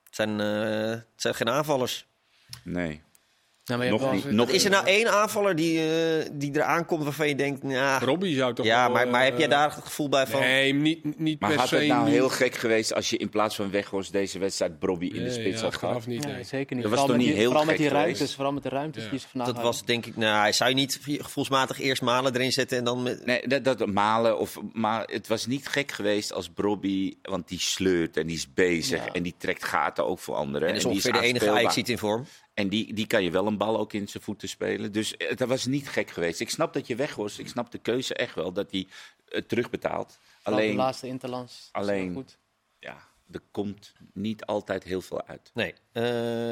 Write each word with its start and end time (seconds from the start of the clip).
Het 0.05 0.14
zijn, 0.14 0.40
eh, 0.40 0.90
het 0.90 1.07
zijn 1.16 1.35
geen 1.35 1.48
aanvallers. 1.48 2.07
Nee. 2.64 3.00
Ja, 3.64 3.77
maar 3.77 3.87
je 3.87 3.92
Nog 3.92 4.01
wel- 4.01 4.12
niet. 4.12 4.31
Nog 4.31 4.48
Is 4.51 4.64
er 4.64 4.70
nou 4.70 4.87
één 4.87 5.12
aanvaller 5.12 5.57
die, 5.57 5.79
eh 5.79 6.29
die 6.33 6.51
eraan 6.55 6.85
komt 6.87 7.03
waarvan 7.05 7.29
je 7.29 7.35
denkt... 7.35 7.62
Nou, 7.62 8.05
Robbie 8.05 8.37
zou 8.37 8.55
toch 8.55 8.66
ja, 8.66 8.85
wel, 8.85 8.92
maar, 8.92 9.09
maar 9.09 9.25
heb 9.25 9.37
jij 9.37 9.44
eh, 9.44 9.51
daar 9.51 9.75
het 9.75 9.85
gevoel 9.85 10.09
bij 10.09 10.27
van... 10.27 10.40
Nee, 10.40 10.75
niet, 10.75 11.18
niet 11.18 11.40
Maar 11.40 11.51
per 11.51 11.59
had 11.59 11.68
se. 11.68 11.77
het 11.77 11.87
nou 11.87 12.05
niet- 12.05 12.12
heel 12.12 12.29
gek 12.29 12.55
geweest 12.55 12.94
als 12.94 13.11
je 13.11 13.16
in 13.16 13.29
plaats 13.29 13.57
van 13.57 13.70
Weghorst 13.70 14.12
deze 14.12 14.38
wedstrijd 14.38 14.79
Brobby 14.79 15.07
in 15.07 15.25
de 15.25 15.31
spits 15.31 15.59
ja, 15.59 15.64
had 15.64 15.77
gehad? 15.77 16.07
niet. 16.07 16.25
Nee, 16.25 16.35
nee. 16.35 16.44
zeker 16.44 16.75
niet. 16.77 16.85
Dat 16.85 16.92
was 16.92 17.01
vooral 17.01 17.07
toch 17.07 17.16
met 17.16 17.16
niet 17.16 17.27
die, 17.27 17.37
heel 17.37 17.46
vooral 17.48 17.64
met 17.66 17.77
die 17.77 17.88
ruimtes, 17.88 18.16
geweest? 18.16 18.35
vooral 18.35 18.53
met 18.53 18.62
de 18.62 18.68
ruimtes 18.68 19.05
Ja. 19.05 19.11
die 19.11 19.18
ze 19.18 19.27
vandaag 19.29 19.46
Dat 19.48 19.57
hadden. 19.57 19.72
was 19.75 19.85
denk 19.87 20.07
ik... 20.07 20.16
Nou, 20.16 20.40
hij 20.40 20.53
zou 20.53 20.70
je 20.70 20.77
niet 20.77 21.01
gevoelsmatig 21.05 21.81
eerst 21.81 22.03
Malen 22.03 22.35
erin 22.35 22.53
zetten 22.53 22.79
en 22.79 22.85
dan... 22.85 23.03
Met, 23.03 23.25
Nee, 23.27 23.46
dat, 23.46 23.64
dat 23.64 23.87
malen. 23.87 24.38
Of, 24.38 24.59
maar 24.72 25.03
het 25.07 25.29
was 25.29 25.46
niet 25.46 25.68
gek 25.68 25.92
geweest 25.92 26.33
als 26.33 26.48
Brobby, 26.48 27.14
want 27.22 27.48
die 27.48 27.61
sleurt 27.61 28.16
en 28.16 28.27
die 28.27 28.37
is 28.37 28.53
bezig 28.55 29.05
Ja. 29.07 29.12
en 29.12 29.22
die 29.22 29.35
trekt 29.38 29.64
gaten 29.64 30.07
ook 30.07 30.18
voor 30.18 30.35
anderen. 30.35 30.68
en 30.68 30.75
is 30.75 30.83
die 30.83 30.90
ongeveer 30.90 31.12
de 31.12 31.20
enige. 31.20 31.51
Ajax 31.51 31.75
ziet 31.75 31.88
in 31.88 31.98
vorm. 31.98 32.27
En 32.55 32.69
die, 32.69 32.95
die 32.95 33.07
kan 33.07 33.23
je 33.25 33.31
wel 33.31 33.47
een 33.47 33.57
bal 33.57 33.79
ook 33.79 33.93
in 33.93 34.09
zijn 34.09 34.23
voeten 34.23 34.49
spelen. 34.49 34.93
Dus 34.93 35.17
eh, 35.17 35.37
dat 35.37 35.49
was 35.49 35.67
niet 35.67 35.88
gek 35.88 36.11
geweest. 36.11 36.41
Ik 36.41 36.51
snap 36.51 36.73
dat 36.73 36.87
je 36.87 36.97
weg 36.97 37.15
was. 37.15 37.38
Ik 37.38 37.49
snap 37.49 37.71
de 37.73 37.79
keuze 37.79 38.15
echt 38.15 38.35
wel 38.35 38.53
dat 38.53 38.71
hij 38.71 38.87
het 39.29 39.49
terugbetaalt. 39.49 40.19
Vooral 40.43 40.61
de 40.61 40.65
Alleen, 40.65 40.77
laatste 40.77 41.07
interlands. 41.07 41.69
Dat 41.73 41.83
is 41.83 41.88
wel 41.88 41.97
alleen- 41.99 42.15
goed. 42.15 42.38
ja, 42.79 42.99
er 43.31 43.41
komt 43.51 43.93
niet 44.12 44.45
altijd 44.45 44.85
heel 44.85 45.01
veel 45.01 45.23
uit. 45.27 45.51
Nee. 45.55 45.73
Eh, 45.93 46.03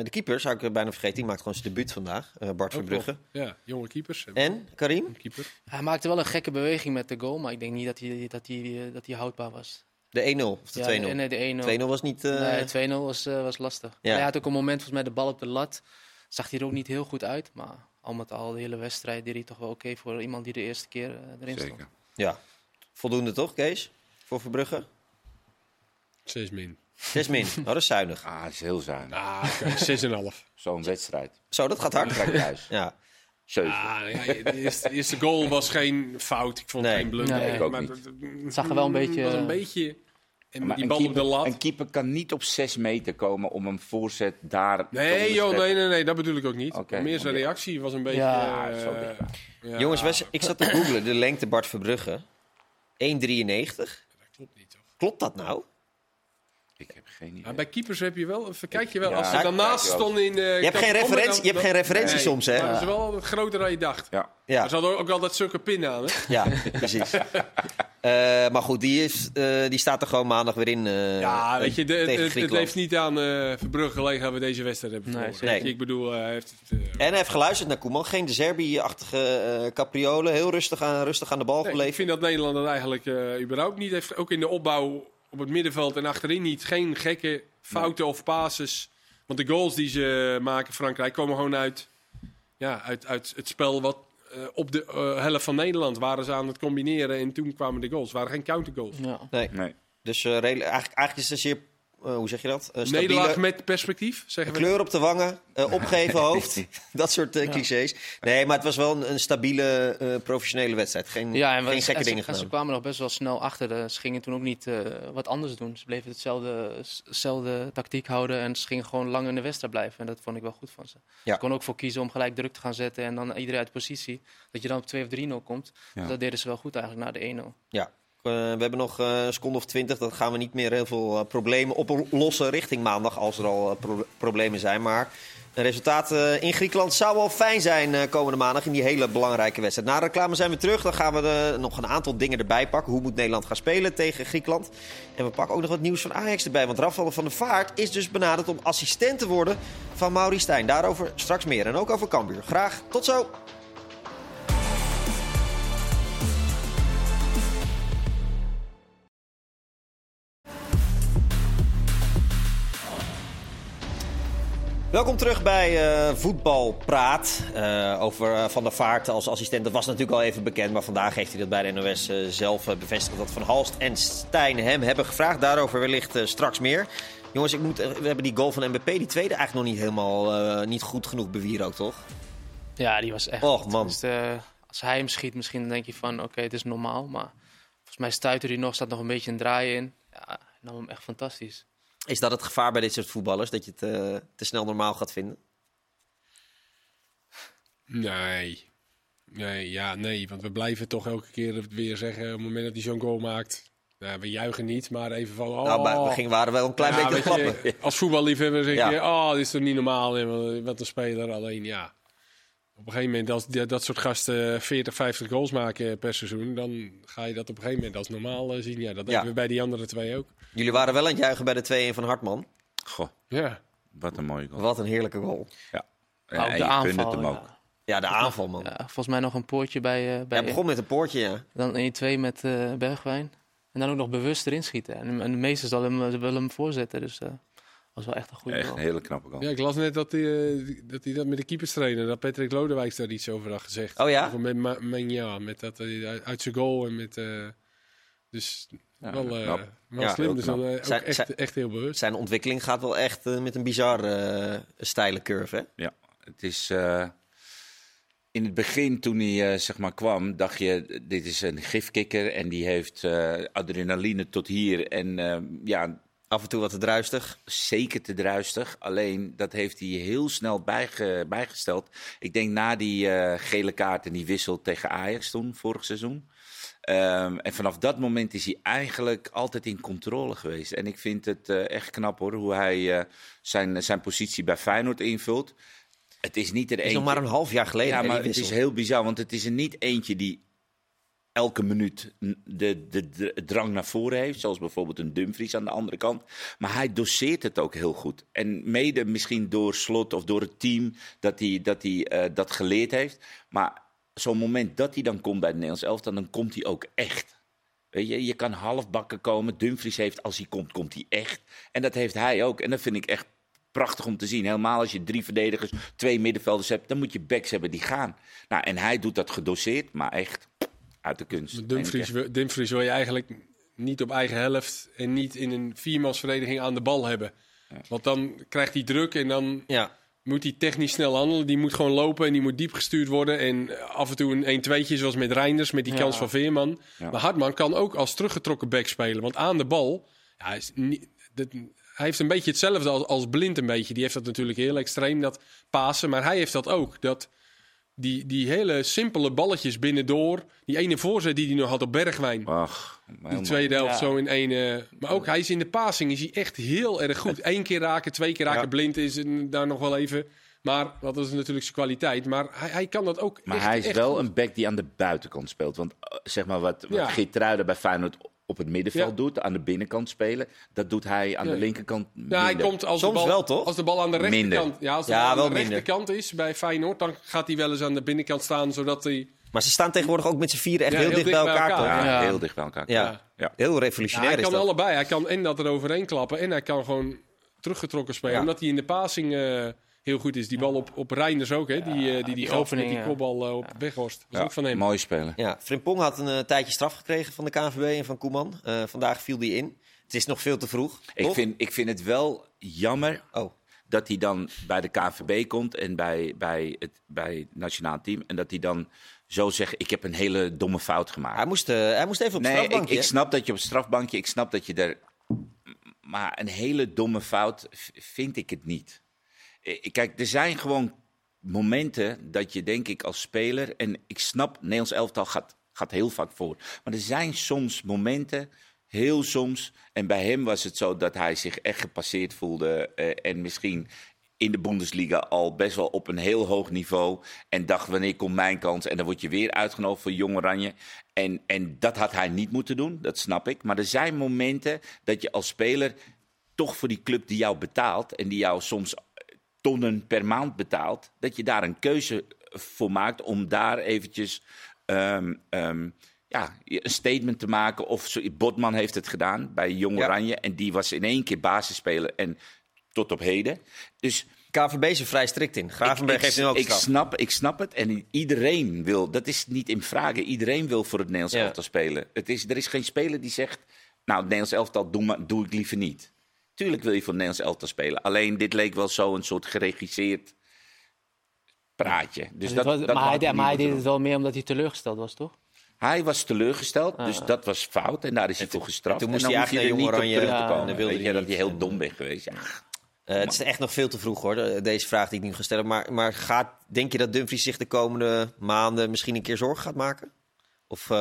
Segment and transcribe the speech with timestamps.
[0.03, 1.17] de keeper zou ik eh, bijna vergeten.
[1.17, 2.35] Die maakt gewoon zijn debuut vandaag.
[2.39, 3.17] eh, Bart Verbrugge.
[3.33, 4.27] Ja, jonge keepers.
[4.35, 5.13] En, Karim?
[5.17, 5.53] Keeper.
[5.65, 8.27] Hij maakte wel een gekke beweging met de goal, maar ik denk niet dat hij,
[8.29, 9.85] dat hij, eh, dat hij houdbaar was.
[10.11, 10.85] De 1-0 of de 2-0?
[11.07, 11.81] Ja, nee, de 1-0.
[11.83, 12.25] 2-0 was niet...
[12.25, 12.41] eh,
[12.73, 13.99] Nee, 2-0 was, eh, was lastig.
[14.03, 14.13] Ja.
[14.15, 15.83] Hij had ook een moment, volgens mij, de bal op de lat.
[16.29, 17.51] Zag hij er ook niet heel goed uit.
[17.53, 20.53] Maar al met al, de hele wedstrijd deed hij toch wel oké voor iemand die
[20.53, 21.71] de eerste keer eh, erin stond.
[21.71, 21.89] Zeker.
[22.15, 22.39] Ja.
[22.93, 23.91] Voldoende toch, Kees?
[24.25, 24.85] Voor Verbrugge?
[26.25, 26.79] 6 min.
[26.95, 27.47] 6 min.
[27.59, 28.25] Oh, dat is zuinig.
[28.25, 29.19] Ah, het is heel zuinig.
[29.19, 30.37] Ah, oké, 6,5.
[30.55, 31.31] Zo'n wedstrijd.
[31.49, 32.15] Zo, dat gaat hard.
[32.15, 32.67] Thuis.
[32.69, 32.95] Ja.
[33.57, 36.59] Ah, ja, de, eerste, de eerste goal was geen fout.
[36.59, 36.93] Ik vond Nee.
[36.93, 37.37] het geen blunder.
[37.37, 37.83] Nee, ik ook maar
[38.45, 39.97] Het zag er wel een beetje- was een beetje...
[40.51, 41.47] En Maar die een bal op de keeper- lat.
[41.47, 45.57] Een keeper kan niet op 6 meter komen om een voorzet daar te Nee, joh,
[45.59, 46.91] nee, nee, nee, dat bedoel ik ook niet.
[47.03, 48.19] Meer zijn reactie was een beetje...
[48.21, 49.39] Ja, eh, zo dicht.
[49.63, 51.05] ja, Jongens, wij- ik zat te googlen.
[51.05, 52.21] De lengte Bart Verbrugge.
[52.97, 54.07] 1,93.
[54.19, 54.81] Dat klopt niet, toch?
[54.97, 55.63] Klopt dat nou?
[56.81, 57.43] Ik heb geen idee.
[57.43, 60.33] Maar bij keepers heb je wel, kijk je wel, Ja, als ze daarnaast stonden in
[60.33, 60.41] de...
[60.41, 62.59] Je hebt geen referentie, je hebt geen referentie Nee, soms, hè?
[62.63, 64.07] Maar dat is wel wat groter dan je dacht.
[64.11, 64.29] Ja.
[64.47, 66.11] Ja, Ze hadden ook altijd zulke pinnen aan, hè?
[66.29, 67.11] ja precies.
[68.01, 68.11] Eh,
[68.49, 70.87] maar goed, die, is, eh, die staat er gewoon maandag weer in.
[70.87, 74.63] eh, Ja, weet je, de, het, heeft niet aan eh Verbrugge gelegen dat we deze
[74.63, 75.67] wedstrijd hebben Nee, zeker.
[75.67, 76.79] Ik bedoel, hij heeft het...
[76.81, 78.05] eh, En hij heeft geluisterd naar Koeman.
[78.05, 79.19] Geen de Zerbi-achtige
[79.65, 80.33] eh capriolen.
[80.33, 81.95] Heel rustig aan, rustig aan de bal nee, ik gebleven.
[81.95, 84.17] vind dat Nederland dat eigenlijk eh, überhaupt niet heeft.
[84.17, 86.65] Ook in de opbouw op het middenveld en achterin niet.
[86.65, 88.91] Geen gekke fouten of passes.
[89.27, 91.89] Want de goals die ze maken, Frankrijk, komen gewoon uit,
[92.57, 93.97] ja, uit, uit het spel wat
[94.33, 97.19] eh, op de eh, helft van Nederland waren ze aan het combineren.
[97.19, 98.09] En toen kwamen de goals.
[98.09, 98.97] Het waren geen countergoals.
[98.99, 99.21] Ja.
[99.31, 99.49] Nee.
[99.53, 99.75] Nee.
[100.03, 101.59] Dus eh, eigenlijk, eigenlijk is het een zeer,
[102.05, 102.61] eh, hoe zeg je dat?
[102.63, 104.59] Uh, stabiele Nederlaag met perspectief, zeggen we.
[104.61, 106.65] kleur op de wangen, eh, opgeven hoofd.
[106.93, 107.95] dat soort clichés.
[108.21, 111.09] Nee, maar het was wel een, een stabiele, eh, professionele wedstrijd.
[111.09, 112.49] Geen, Ja, en, we- geen gekke en ze- dingen en ze gedaan.
[112.49, 113.69] kwamen nog best wel snel achter.
[113.69, 114.79] De, ze gingen toen ook niet eh,
[115.13, 115.77] wat anders doen.
[115.77, 116.73] Ze bleven hetzelfde,
[117.05, 119.99] hetzelfde tactiek houden en ze gingen gewoon lang in de wedstrijd blijven.
[120.01, 120.97] En dat vond ik wel goed van ze.
[121.25, 121.33] Ja.
[121.35, 123.73] Ze kon ook voor kiezen om gelijk druk te gaan zetten en dan iedereen uit
[123.73, 124.21] positie.
[124.51, 125.09] Dat je dan op 2 of
[125.41, 125.73] 3-0 komt.
[125.95, 126.07] Ja.
[126.07, 127.55] Dat deden ze wel goed eigenlijk na de 1-0.
[127.69, 127.91] Ja.
[128.23, 129.99] Eh, we hebben nog eh, een seconde of twintig.
[129.99, 133.19] Dan gaan we niet meer heel veel eh, problemen oplossen richting maandag.
[133.19, 134.83] Als er al pro- problemen zijn.
[134.83, 135.09] Maar
[135.55, 138.67] een resultaat in Griekenland zou wel fijn zijn komende maandag.
[138.67, 139.89] In die hele belangrijke wedstrijd.
[139.89, 140.83] Na reclame zijn we terug.
[140.83, 142.93] Dan gaan we nog een aantal dingen erbij pakken.
[142.93, 144.69] Hoe moet Nederland gaan spelen tegen Griekenland?
[145.15, 146.67] En we pakken ook nog wat nieuws van Ajax erbij.
[146.67, 149.59] Want Rafael van der Vaart is dus benaderd om assistent te worden
[149.95, 150.67] van Mauri Stijn.
[150.67, 151.67] Daarover straks meer.
[151.67, 152.43] En ook over Cambuur.
[152.47, 153.31] Graag tot zo.
[164.91, 167.43] Welkom terug bij eh Voetbalpraat.
[167.55, 169.65] Eh, over eh, Van der Vaart als assistent.
[169.65, 170.73] Dat was natuurlijk al even bekend.
[170.73, 173.17] Maar vandaag heeft hij dat bij de NOS zelf bevestigd.
[173.17, 175.41] Dat Van Halst en Stijn hem hebben gevraagd.
[175.41, 176.87] Daarover wellicht straks meer.
[177.33, 178.87] Jongens, ik moet, we hebben die goal van MBP.
[178.87, 181.95] Die tweede eigenlijk nog niet helemaal niet goed genoeg bewierookt, toch?
[182.75, 183.43] Ja, die was echt.
[183.43, 183.87] Och, man.
[183.87, 184.03] Dus,
[184.67, 187.07] als hij hem schiet, misschien denk je van oké, het is normaal.
[187.07, 187.33] Maar
[187.77, 189.95] volgens mij stuitte hij nog, staat nog een beetje een draai in.
[190.13, 191.67] Ja, nam hem echt fantastisch.
[192.11, 193.51] Is dat het gevaar bij dit soort voetballers?
[193.51, 195.37] Dat je het eh, te snel normaal gaat vinden?
[197.87, 198.69] Nee.
[199.25, 200.29] Nee, ja, nee.
[200.29, 202.25] Want we blijven toch elke keer weer zeggen...
[202.25, 203.69] op het moment dat hij zo'n goal maakt...
[203.99, 205.49] Nou, we juichen niet, maar even van...
[205.49, 207.75] Oh, Nou, het begin waren we wel een klein Ja, beetje je, klappen.
[207.81, 208.91] Als voetballiefhebber zeg Ja.
[208.91, 210.19] je, oh, dit is toch niet normaal.
[210.19, 211.33] En wat- een speler.
[211.33, 211.95] Alleen ja,
[212.75, 216.55] op een gegeven moment als die- dat soort gasten 40, 50 goals maken per seizoen,
[216.55, 218.81] dan ga je dat op een gegeven moment als normaal eh, zien.
[218.81, 219.11] Ja, dat Ja.
[219.13, 220.29] hebben we bij die andere twee ook.
[220.53, 222.47] Jullie waren wel aan het juichen bij de 2-1 van Hartman.
[222.87, 223.61] Goh, Ja,
[223.91, 224.61] wat een mooie goal.
[224.61, 225.47] Wat een heerlijke goal.
[225.73, 225.85] Ja.
[226.27, 227.05] En de je kunt aanval.
[227.07, 227.35] het hem ook.
[227.45, 227.59] ja.
[227.85, 228.63] Ja, de aanval, man.
[228.65, 231.45] Ja, volgens mij nog een poortje bij, eh bij Hij begon met een poortje, ja.
[231.53, 233.33] dan 1-2 met eh, Bergwijn.
[233.73, 234.95] En dan ook nog bewust erin schieten.
[234.95, 237.01] En, en de meesten zullen hem, willen hem voorzetten.
[237.01, 237.31] Dus dat
[237.95, 238.79] was wel echt een goede Echt goal.
[238.79, 239.43] een hele knappe goal.
[239.43, 242.53] ja ik las net dat hij, dat hij dat met de keepers trainen, dat Patrick
[242.53, 243.99] Lodewijk daar iets over had gezegd.
[243.99, 244.27] Oh ja?
[244.27, 247.21] Over met Menja, met dat hij uit- uit zijn goal en met...
[248.31, 249.73] dus Ja, wel, eh, knap.
[249.89, 251.99] wel Ja, slim, dus dan eh, ook Zijn- echt, zijn- echt heel bewust.
[251.99, 255.63] Zijn ontwikkeling gaat wel echt eh, met een bizar eh, steile curve, hè?
[255.85, 256.71] Ja, het is.
[256.71, 257.09] eh,
[258.31, 262.49] in het begin, toen hij zeg maar kwam, dacht je: dit is een gifkikker en
[262.49, 264.87] die heeft eh, adrenaline tot hier.
[264.89, 267.39] En eh, ja, Af en toe wat te druistig.
[267.45, 268.77] zeker te druistig.
[268.79, 271.89] Alleen dat heeft hij heel snel bijge- bijgesteld.
[272.19, 276.29] Ik denk na die eh, gele kaart en die wissel tegen Ajax toen, vorig seizoen.
[276.91, 280.73] Ehm, en vanaf dat moment is hij eigenlijk altijd in controle geweest.
[280.73, 283.05] En ik vind het eh, echt knap hoor, hoe hij eh,
[283.43, 285.55] zijn, zijn positie bij Feyenoord invult.
[286.21, 287.05] Het is niet er Het is eentje...
[287.05, 287.95] nog maar een half jaar geleden.
[287.95, 290.43] Ja, maar het is heel bizar, want het is er niet eentje die
[291.33, 294.41] elke minuut de, de drang naar voren heeft.
[294.41, 296.23] Zoals bijvoorbeeld een Dumfries aan de andere kant.
[296.59, 298.25] Maar hij doseert het ook heel goed.
[298.33, 302.51] En mede misschien door slot of door het team dat hij dat, hij, eh, dat
[302.51, 303.19] geleerd heeft.
[303.49, 306.87] Maar zo'n moment dat hij dan komt bij het Nederlands elftal, dan komt hij ook
[306.95, 307.39] echt.
[307.91, 309.59] Weet je, je kan halfbakken komen.
[309.59, 311.41] Dumfries heeft, als hij komt, komt hij echt.
[311.73, 312.61] En dat heeft hij ook.
[312.61, 313.27] En dat vind ik echt
[313.73, 314.45] prachtig om te zien.
[314.45, 318.17] Helemaal als je drie verdedigers, twee middenvelders hebt, dan moet je backs hebben die gaan.
[318.49, 320.49] Nou, en hij doet dat gedoseerd, maar echt
[321.01, 321.69] uit de kunst.
[321.69, 323.31] Dumfries, wil- Dumfries wil je eigenlijk
[323.77, 327.33] niet op eigen helft en niet in een viermansverdediging aan de bal hebben.
[327.89, 329.99] Want dan krijgt hij druk en dan Ja.
[330.23, 331.47] Moet hij technisch snel handelen.
[331.47, 333.39] Die moet gewoon lopen en die moet diep gestuurd worden.
[333.39, 335.99] En af en toe een 1-2'tje zoals met Reinders, met die Ja.
[336.01, 336.81] kans van Veerman.
[336.99, 337.11] Ja.
[337.11, 339.23] Maar Hartman kan ook als teruggetrokken back spelen.
[339.23, 341.49] Want aan de bal, ja, hij, is niet, dat,
[341.95, 343.95] hij heeft een beetje hetzelfde als, als Blind een beetje.
[343.95, 346.11] Die heeft dat natuurlijk heel extreem, dat pasen.
[346.11, 347.29] Maar hij heeft dat ook, dat...
[348.01, 350.43] Die, die hele simpele balletjes binnendoor.
[350.65, 352.47] Die ene voorzet die hij nog had op Bergwijn.
[352.47, 353.99] Ach, Die tweede helft Ja.
[354.07, 354.51] zo in één.
[354.51, 357.39] eh, maar ook hij is in de passing is hij echt heel erg goed.
[357.47, 358.61] Eén keer raken, twee keer raken.
[358.63, 358.69] Ja.
[358.69, 360.27] Blind is een- daar nog wel even.
[360.63, 362.27] Maar dat is natuurlijk zijn kwaliteit.
[362.27, 363.41] Maar hij, hij kan dat ook.
[363.45, 364.19] Maar echt, hij is echt wel goed.
[364.19, 365.77] een back die aan de buitenkant speelt.
[365.77, 367.07] Want eh, zeg maar wat, wat Ja.
[367.09, 368.17] Geertruiden bij Feyenoord
[368.51, 369.17] op het middenveld Ja.
[369.17, 371.53] doet, aan de binnenkant spelen, dat doet hij aan Ja.
[371.53, 372.67] de linkerkant Ja, hij minder.
[372.67, 373.65] komt als Soms de bal, wel, toch?
[373.67, 374.39] Als de bal aan de Minder.
[374.41, 375.75] rechterkant, ja, als de Ja, bal wel aan de minder.
[375.75, 379.29] rechterkant is bij Feyenoord, dan gaat hij wel eens aan de binnenkant staan, zodat hij.
[379.53, 381.85] Maar ze staan tegenwoordig ook met z'n vieren echt Ja, heel, dicht bij elkaar, toch?
[381.87, 382.21] Ja, Ja.
[382.21, 382.85] heel dicht bij elkaar.
[382.87, 383.21] Ja.
[383.37, 383.53] Ja.
[383.57, 384.63] Heel Ja, revolutionair hij is kan dat.
[384.63, 384.95] allebei.
[384.95, 387.17] Hij kan en dat er overheen klappen en hij kan gewoon
[387.61, 388.35] teruggetrokken spelen.
[388.35, 388.41] Ja.
[388.41, 389.67] Omdat hij in de passing eh,
[390.03, 390.49] heel goed is.
[390.49, 391.81] Die bal op, op Reinders ook, hè?
[391.81, 393.05] Die, eh, die, die, die opening, met die ja.
[393.05, 394.19] kopbal eh, op Weghorst.
[394.19, 394.79] Dat is Ja, ook van hem.
[394.79, 395.33] Mooi spelen.
[395.37, 398.55] Ja, Frimpong had een eh, tijdje straf gekregen van de KNVB en van Koeman.
[398.65, 399.79] Eh, vandaag viel die in.
[400.03, 401.01] Het is nog veel te vroeg.
[401.15, 401.35] Ik toch?
[401.35, 403.53] vind, ik vind het wel jammer Oh,
[403.89, 408.23] dat hij dan bij de KNVB komt en bij, bij, het, bij het nationaal team.
[408.27, 408.89] En dat hij dan
[409.27, 411.37] zo zegt, ik heb een hele domme fout gemaakt.
[411.37, 412.97] hij moest, eh, hij moest even op het Nee, ik, strafbankje.
[412.97, 414.99] ik snap dat je op het strafbankje, ik snap dat je er...
[416.01, 419.03] Maar een hele domme fout vind ik het niet.
[419.61, 420.95] Eh, Kijk, er zijn gewoon
[421.39, 423.77] momenten dat je denk ik als speler...
[423.77, 426.57] En ik snap, Nederlands elftal gaat, gaat heel vaak voor.
[426.85, 428.51] Maar er zijn soms momenten,
[428.87, 429.73] heel soms...
[429.93, 432.95] En bij hem was het zo dat hij zich echt gepasseerd voelde.
[432.95, 433.89] eh, en misschien
[434.37, 437.19] in de Bundesliga al best wel op een heel hoog niveau.
[437.49, 438.87] En dacht, wanneer komt mijn kans?
[438.87, 440.75] En dan word je weer uitgenodigd voor Jong Oranje.
[441.13, 443.63] En, en dat had hij niet moeten doen, dat snap ik.
[443.63, 445.95] Maar er zijn momenten dat je als speler
[446.55, 448.15] toch voor die club die jou betaalt...
[448.15, 448.95] en die jou soms
[449.61, 451.11] tonnen per maand betaalt...
[451.21, 454.43] dat je daar een keuze voor maakt om daar eventjes...
[454.85, 455.89] ehm, ehm,
[456.29, 457.87] ja, een statement te maken.
[457.87, 460.05] Of zo, Botman heeft het gedaan bij Jong Ja.
[460.05, 460.37] Oranje.
[460.37, 462.39] En die was in één keer basisspeler en
[462.93, 463.59] tot op heden.
[464.01, 465.71] Dus KVB is er vrij strikt in.
[465.71, 466.79] Gravenberg ik, heeft nu ook ik, straf.
[466.81, 467.75] snap, ik snap het.
[467.75, 470.23] En iedereen wil, dat is niet in vragen.
[470.23, 471.45] Iedereen wil voor het Nederlands Ja.
[471.45, 472.07] elftal spelen.
[472.13, 473.59] Het is, er is geen speler die zegt,
[474.05, 476.13] nou het Nederlands elftal doe, maar, doe ik liever niet.
[476.61, 478.03] Tuurlijk wil je voor Nederlands elftal spelen.
[478.03, 480.35] Alleen dit leek wel zo een soort geregisseerd
[481.75, 482.29] praatje.
[482.33, 484.35] Dus dat, was- dat maar hij, hij niet maar hij deed het wel meer omdat
[484.35, 485.39] hij teleurgesteld was, toch?
[485.77, 488.05] Hij was teleurgesteld, dus dat was fout.
[488.05, 488.99] En daar is hij voor gestraft.
[489.01, 490.49] toen moest en dan hij eigenlijk niet naar op terug te Oranje.
[490.49, 490.61] komen.
[490.61, 492.25] Ja, dat wilde Weet hij je, dat je heel dom bent geweest.
[492.25, 492.33] Ja.
[493.05, 495.35] Eh, het is echt nog veel te vroeg hoor, de- deze vraag die ik nu
[495.35, 495.67] ga stellen.
[495.67, 499.63] Maar, maar gaat, denk je dat Dumfries zich de komende maanden misschien een keer zorgen
[499.63, 500.13] gaat maken?
[500.73, 500.97] Of, eh,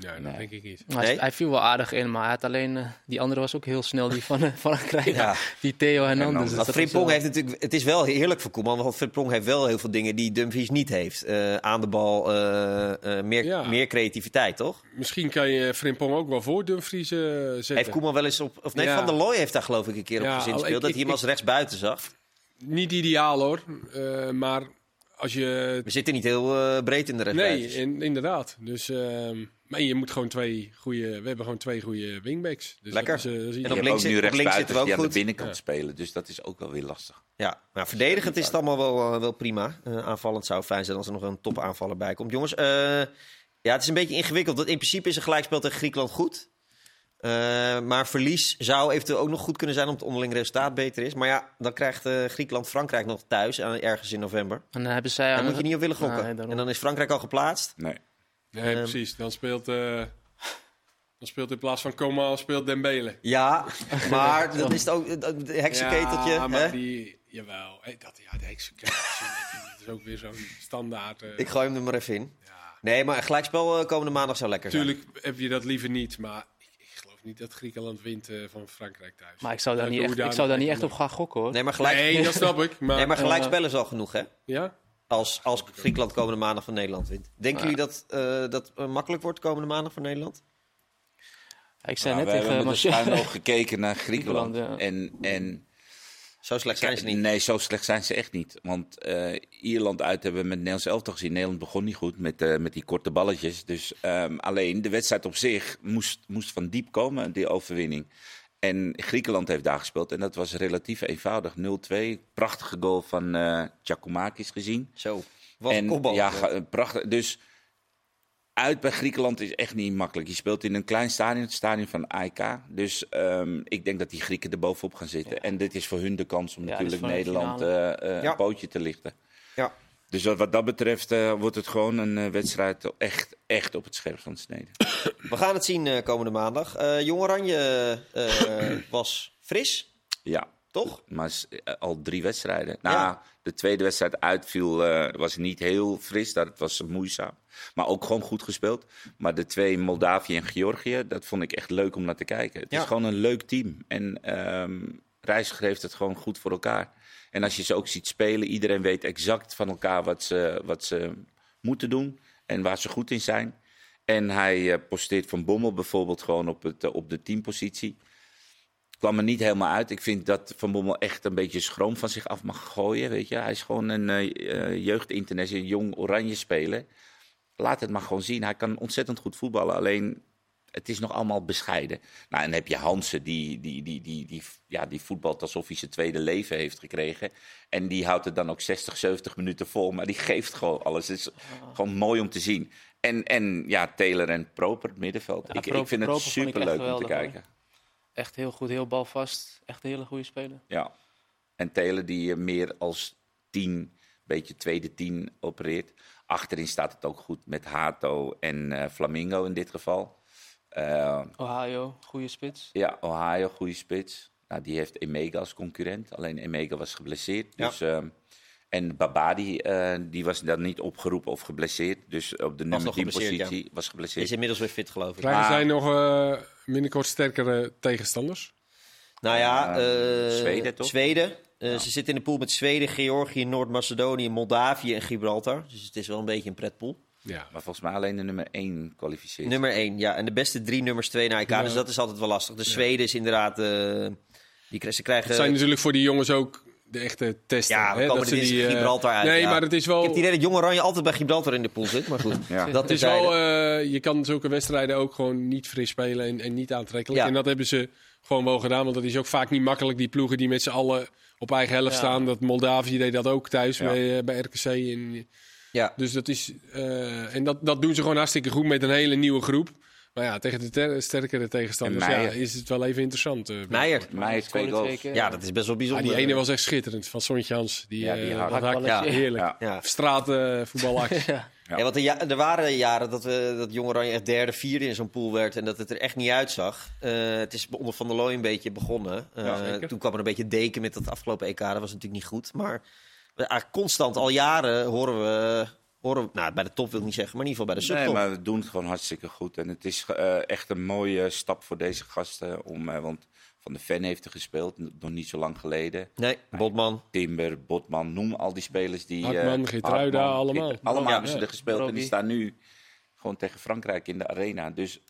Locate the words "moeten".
161.60-161.90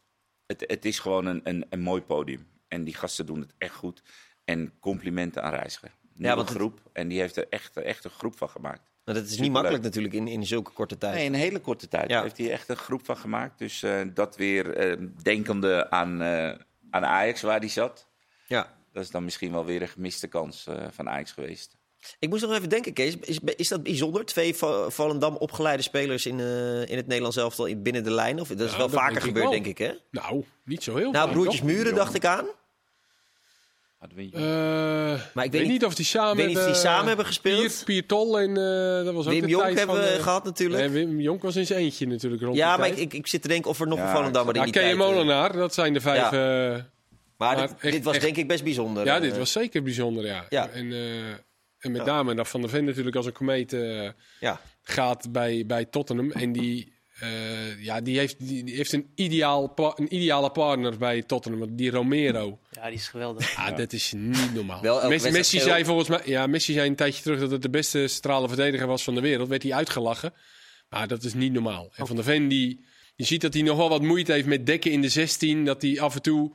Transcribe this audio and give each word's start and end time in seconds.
het, 0.46 0.64
het 0.66 0.84
is 0.84 0.98
gewoon 0.98 1.26
een, 1.26 1.40
een, 1.44 1.66
een 1.70 1.80
mooi 1.80 2.02
podium. 2.02 2.48
En 2.68 2.84
die 2.84 2.94
gasten 2.94 3.26
doen 3.26 3.40
het 3.40 3.54
echt 3.58 3.74
goed. 3.74 4.02
En 4.44 4.72
complimenten 4.80 5.42
aan 5.42 5.54
Reiziger. 5.54 5.90
Nieuwe 6.14 6.36
want 6.36 6.48
het- 6.48 6.58
groep. 6.58 6.80
En 6.92 7.08
die 7.08 7.20
heeft 7.20 7.36
er 7.36 7.46
echt, 7.48 7.76
echt 7.76 8.04
een 8.04 8.10
groep 8.10 8.36
van 8.36 8.48
gemaakt. 8.48 8.90
Maar 9.04 9.14
dat 9.14 9.24
is 9.24 9.38
niet 9.38 9.52
makkelijk 9.52 9.82
natuurlijk 9.82 10.14
in, 10.14 10.28
in 10.28 10.46
zulke 10.46 10.70
korte 10.70 10.98
tijd. 10.98 11.14
Nee, 11.14 11.24
in 11.24 11.34
een 11.34 11.40
hele 11.40 11.60
korte 11.60 11.88
tijd 11.88 12.10
Ja. 12.10 12.22
heeft 12.22 12.38
hij 12.38 12.50
echt 12.50 12.68
een 12.68 12.76
groep 12.76 13.04
van 13.04 13.16
gemaakt. 13.16 13.58
Dus 13.58 13.82
eh, 13.82 14.00
dat 14.14 14.36
weer 14.36 14.76
eh, 14.76 14.96
denkende 15.22 15.90
aan, 15.90 16.22
eh, 16.22 16.48
aan 16.90 17.04
Ajax 17.04 17.40
waar 17.42 17.58
hij 17.58 17.68
zat. 17.68 18.08
Ja. 18.46 18.74
Dat 18.92 19.02
is 19.02 19.10
dan 19.10 19.24
misschien 19.24 19.52
wel 19.52 19.64
weer 19.64 19.82
een 19.82 19.88
gemiste 19.88 20.26
kans 20.26 20.66
eh, 20.66 20.76
van 20.90 21.08
Ajax 21.08 21.32
geweest. 21.32 21.76
Ik 22.18 22.28
moest 22.28 22.42
nog 22.42 22.52
even 22.52 22.68
denken, 22.68 22.92
Kees. 22.92 23.16
Is, 23.16 23.38
is 23.56 23.68
dat 23.68 23.82
bijzonder? 23.82 24.24
Twee 24.24 24.54
Volendam 24.88 25.36
opgeleide 25.36 25.82
spelers 25.82 26.26
in, 26.26 26.40
eh, 26.40 26.80
in 26.88 26.96
het 26.96 27.06
Nederlands 27.06 27.36
elftal 27.36 27.66
in- 27.66 27.82
binnen 27.82 28.04
de 28.04 28.10
lijn? 28.10 28.40
Of, 28.40 28.48
dat 28.48 28.60
is 28.60 28.70
Ja, 28.72 28.76
wel 28.78 28.88
dat 28.88 29.00
vaker 29.00 29.20
gebeurd, 29.22 29.50
denk 29.50 29.66
ik, 29.66 29.78
hè? 29.78 29.92
Nou, 30.10 30.44
niet 30.64 30.82
zo 30.82 30.96
heel 30.96 31.10
Nou, 31.10 31.24
vaak, 31.24 31.32
broertjes? 31.34 31.62
Muren 31.62 31.94
dacht 31.94 32.14
ik 32.14 32.24
aan. 32.24 32.46
We- 34.14 34.28
Eh, 34.32 34.40
Maar 35.34 35.44
ik 35.44 35.52
weet 35.52 35.66
niet 35.68 35.84
of 35.84 35.94
die 35.94 36.04
samen 36.04 36.36
weet 36.36 36.46
niet 36.46 36.56
of 36.56 36.62
die 36.64 36.72
hebben- 36.72 36.90
samen 36.90 37.06
hebben 37.06 37.26
gespeeld. 37.26 37.60
Pier, 37.60 37.84
Pier 37.84 38.06
Tol 38.06 38.38
en 38.40 38.48
eh, 38.56 39.04
dat 39.04 39.14
was 39.14 39.26
ook 39.26 39.32
Wim 39.32 39.40
de 39.42 39.48
Jonk 39.48 39.62
tijd 39.64 39.78
hebben 39.78 39.96
van, 39.96 40.04
we 40.04 40.10
eh, 40.10 40.22
gehad 40.22 40.44
natuurlijk. 40.44 40.80
nee, 40.92 41.06
Wim 41.06 41.20
Jonk 41.20 41.42
was 41.42 41.56
in 41.56 41.66
zijn 41.66 41.78
eentje 41.78 42.06
natuurlijk 42.06 42.42
rond 42.42 42.56
ja, 42.56 42.70
die 42.70 42.78
maar 42.78 42.88
ik, 42.88 42.96
ik, 42.98 43.12
ik 43.14 43.26
zit 43.26 43.42
te 43.42 43.48
denken 43.48 43.70
of 43.70 43.80
er 43.80 43.86
nog 43.88 43.98
Ja, 43.98 44.04
een 44.10 44.16
Volendammer 44.16 44.56
in 44.56 44.62
die 44.62 44.72
tijd... 44.72 44.92
eh, 44.92 44.98
Molenaar, 44.98 45.52
dat 45.52 45.74
zijn 45.74 45.92
de 45.92 46.00
vijf... 46.00 46.30
Ja. 46.30 46.32
eh, 46.74 46.82
Maar 47.36 47.56
maar 47.56 47.56
dit, 47.56 47.76
echt- 47.80 47.92
dit 47.94 48.04
was 48.04 48.14
echt- 48.14 48.24
denk 48.24 48.36
ik 48.36 48.48
best 48.48 48.64
bijzonder. 48.64 49.04
ja, 49.04 49.16
eh. 49.16 49.20
dit 49.22 49.38
was 49.38 49.52
zeker 49.52 49.82
bijzonder, 49.82 50.24
ja. 50.26 50.44
Ja. 50.48 50.68
En, 50.68 50.92
eh, 50.92 51.28
en 51.78 51.90
met 51.92 51.96
Ja. 51.96 52.04
name 52.04 52.34
dat 52.34 52.48
Van 52.48 52.60
der 52.60 52.70
Ven 52.70 52.84
natuurlijk 52.84 53.16
als 53.16 53.26
een 53.26 53.32
komeet 53.32 53.72
eh, 53.72 54.08
Ja, 54.40 54.60
gaat 54.82 55.32
bij, 55.32 55.64
bij 55.66 55.84
Tottenham. 55.84 56.30
En 56.30 56.52
die, 56.52 56.92
eh, 57.20 57.84
ja, 57.84 58.00
die, 58.00 58.18
heeft, 58.18 58.36
die, 58.38 58.64
die 58.64 58.76
heeft 58.76 58.92
een, 58.92 59.10
ideaal, 59.14 59.72
een 59.96 60.14
ideale 60.14 60.50
partner 60.50 60.98
bij 60.98 61.22
Tottenham, 61.22 61.76
die 61.76 61.90
Romero. 61.90 62.58
ja, 62.70 62.86
die 62.86 62.94
is 62.94 63.08
geweldig. 63.08 63.56
Ah, 63.56 63.76
dat 63.76 63.92
is 63.92 64.12
niet 64.16 64.54
normaal. 64.54 64.82
Wel 64.82 65.08
Messi, 65.08 65.30
Messi 65.30 65.60
zei 65.60 65.84
volgens 65.84 66.08
mij, 66.08 66.20
ja, 66.24 66.46
Messi 66.46 66.72
zei 66.72 66.88
een 66.88 66.96
tijdje 66.96 67.22
terug 67.22 67.40
dat 67.40 67.50
het 67.50 67.62
de 67.62 67.70
beste 67.70 68.06
centrale 68.08 68.48
verdediger 68.48 68.86
was 68.86 69.02
van 69.02 69.14
de 69.14 69.20
wereld. 69.20 69.48
Werd 69.48 69.62
hij 69.62 69.72
uitgelachen. 69.72 70.32
Maar 70.92 71.08
dat 71.08 71.24
is 71.24 71.34
niet 71.34 71.52
normaal. 71.52 71.90
En 71.94 72.06
Van 72.06 72.16
der 72.16 72.24
Ven, 72.24 72.48
die, 72.48 72.84
je 73.14 73.24
ziet 73.24 73.40
dat 73.40 73.54
hij 73.54 73.62
nog 73.62 73.76
wel 73.76 73.88
wat 73.88 74.02
moeite 74.02 74.32
heeft 74.32 74.46
met 74.46 74.66
dekken 74.66 74.90
in 74.90 75.00
de 75.00 75.08
16. 75.08 75.64
Dat 75.64 75.82
hij 75.82 76.00
af 76.00 76.14
en 76.14 76.22
toe, 76.22 76.52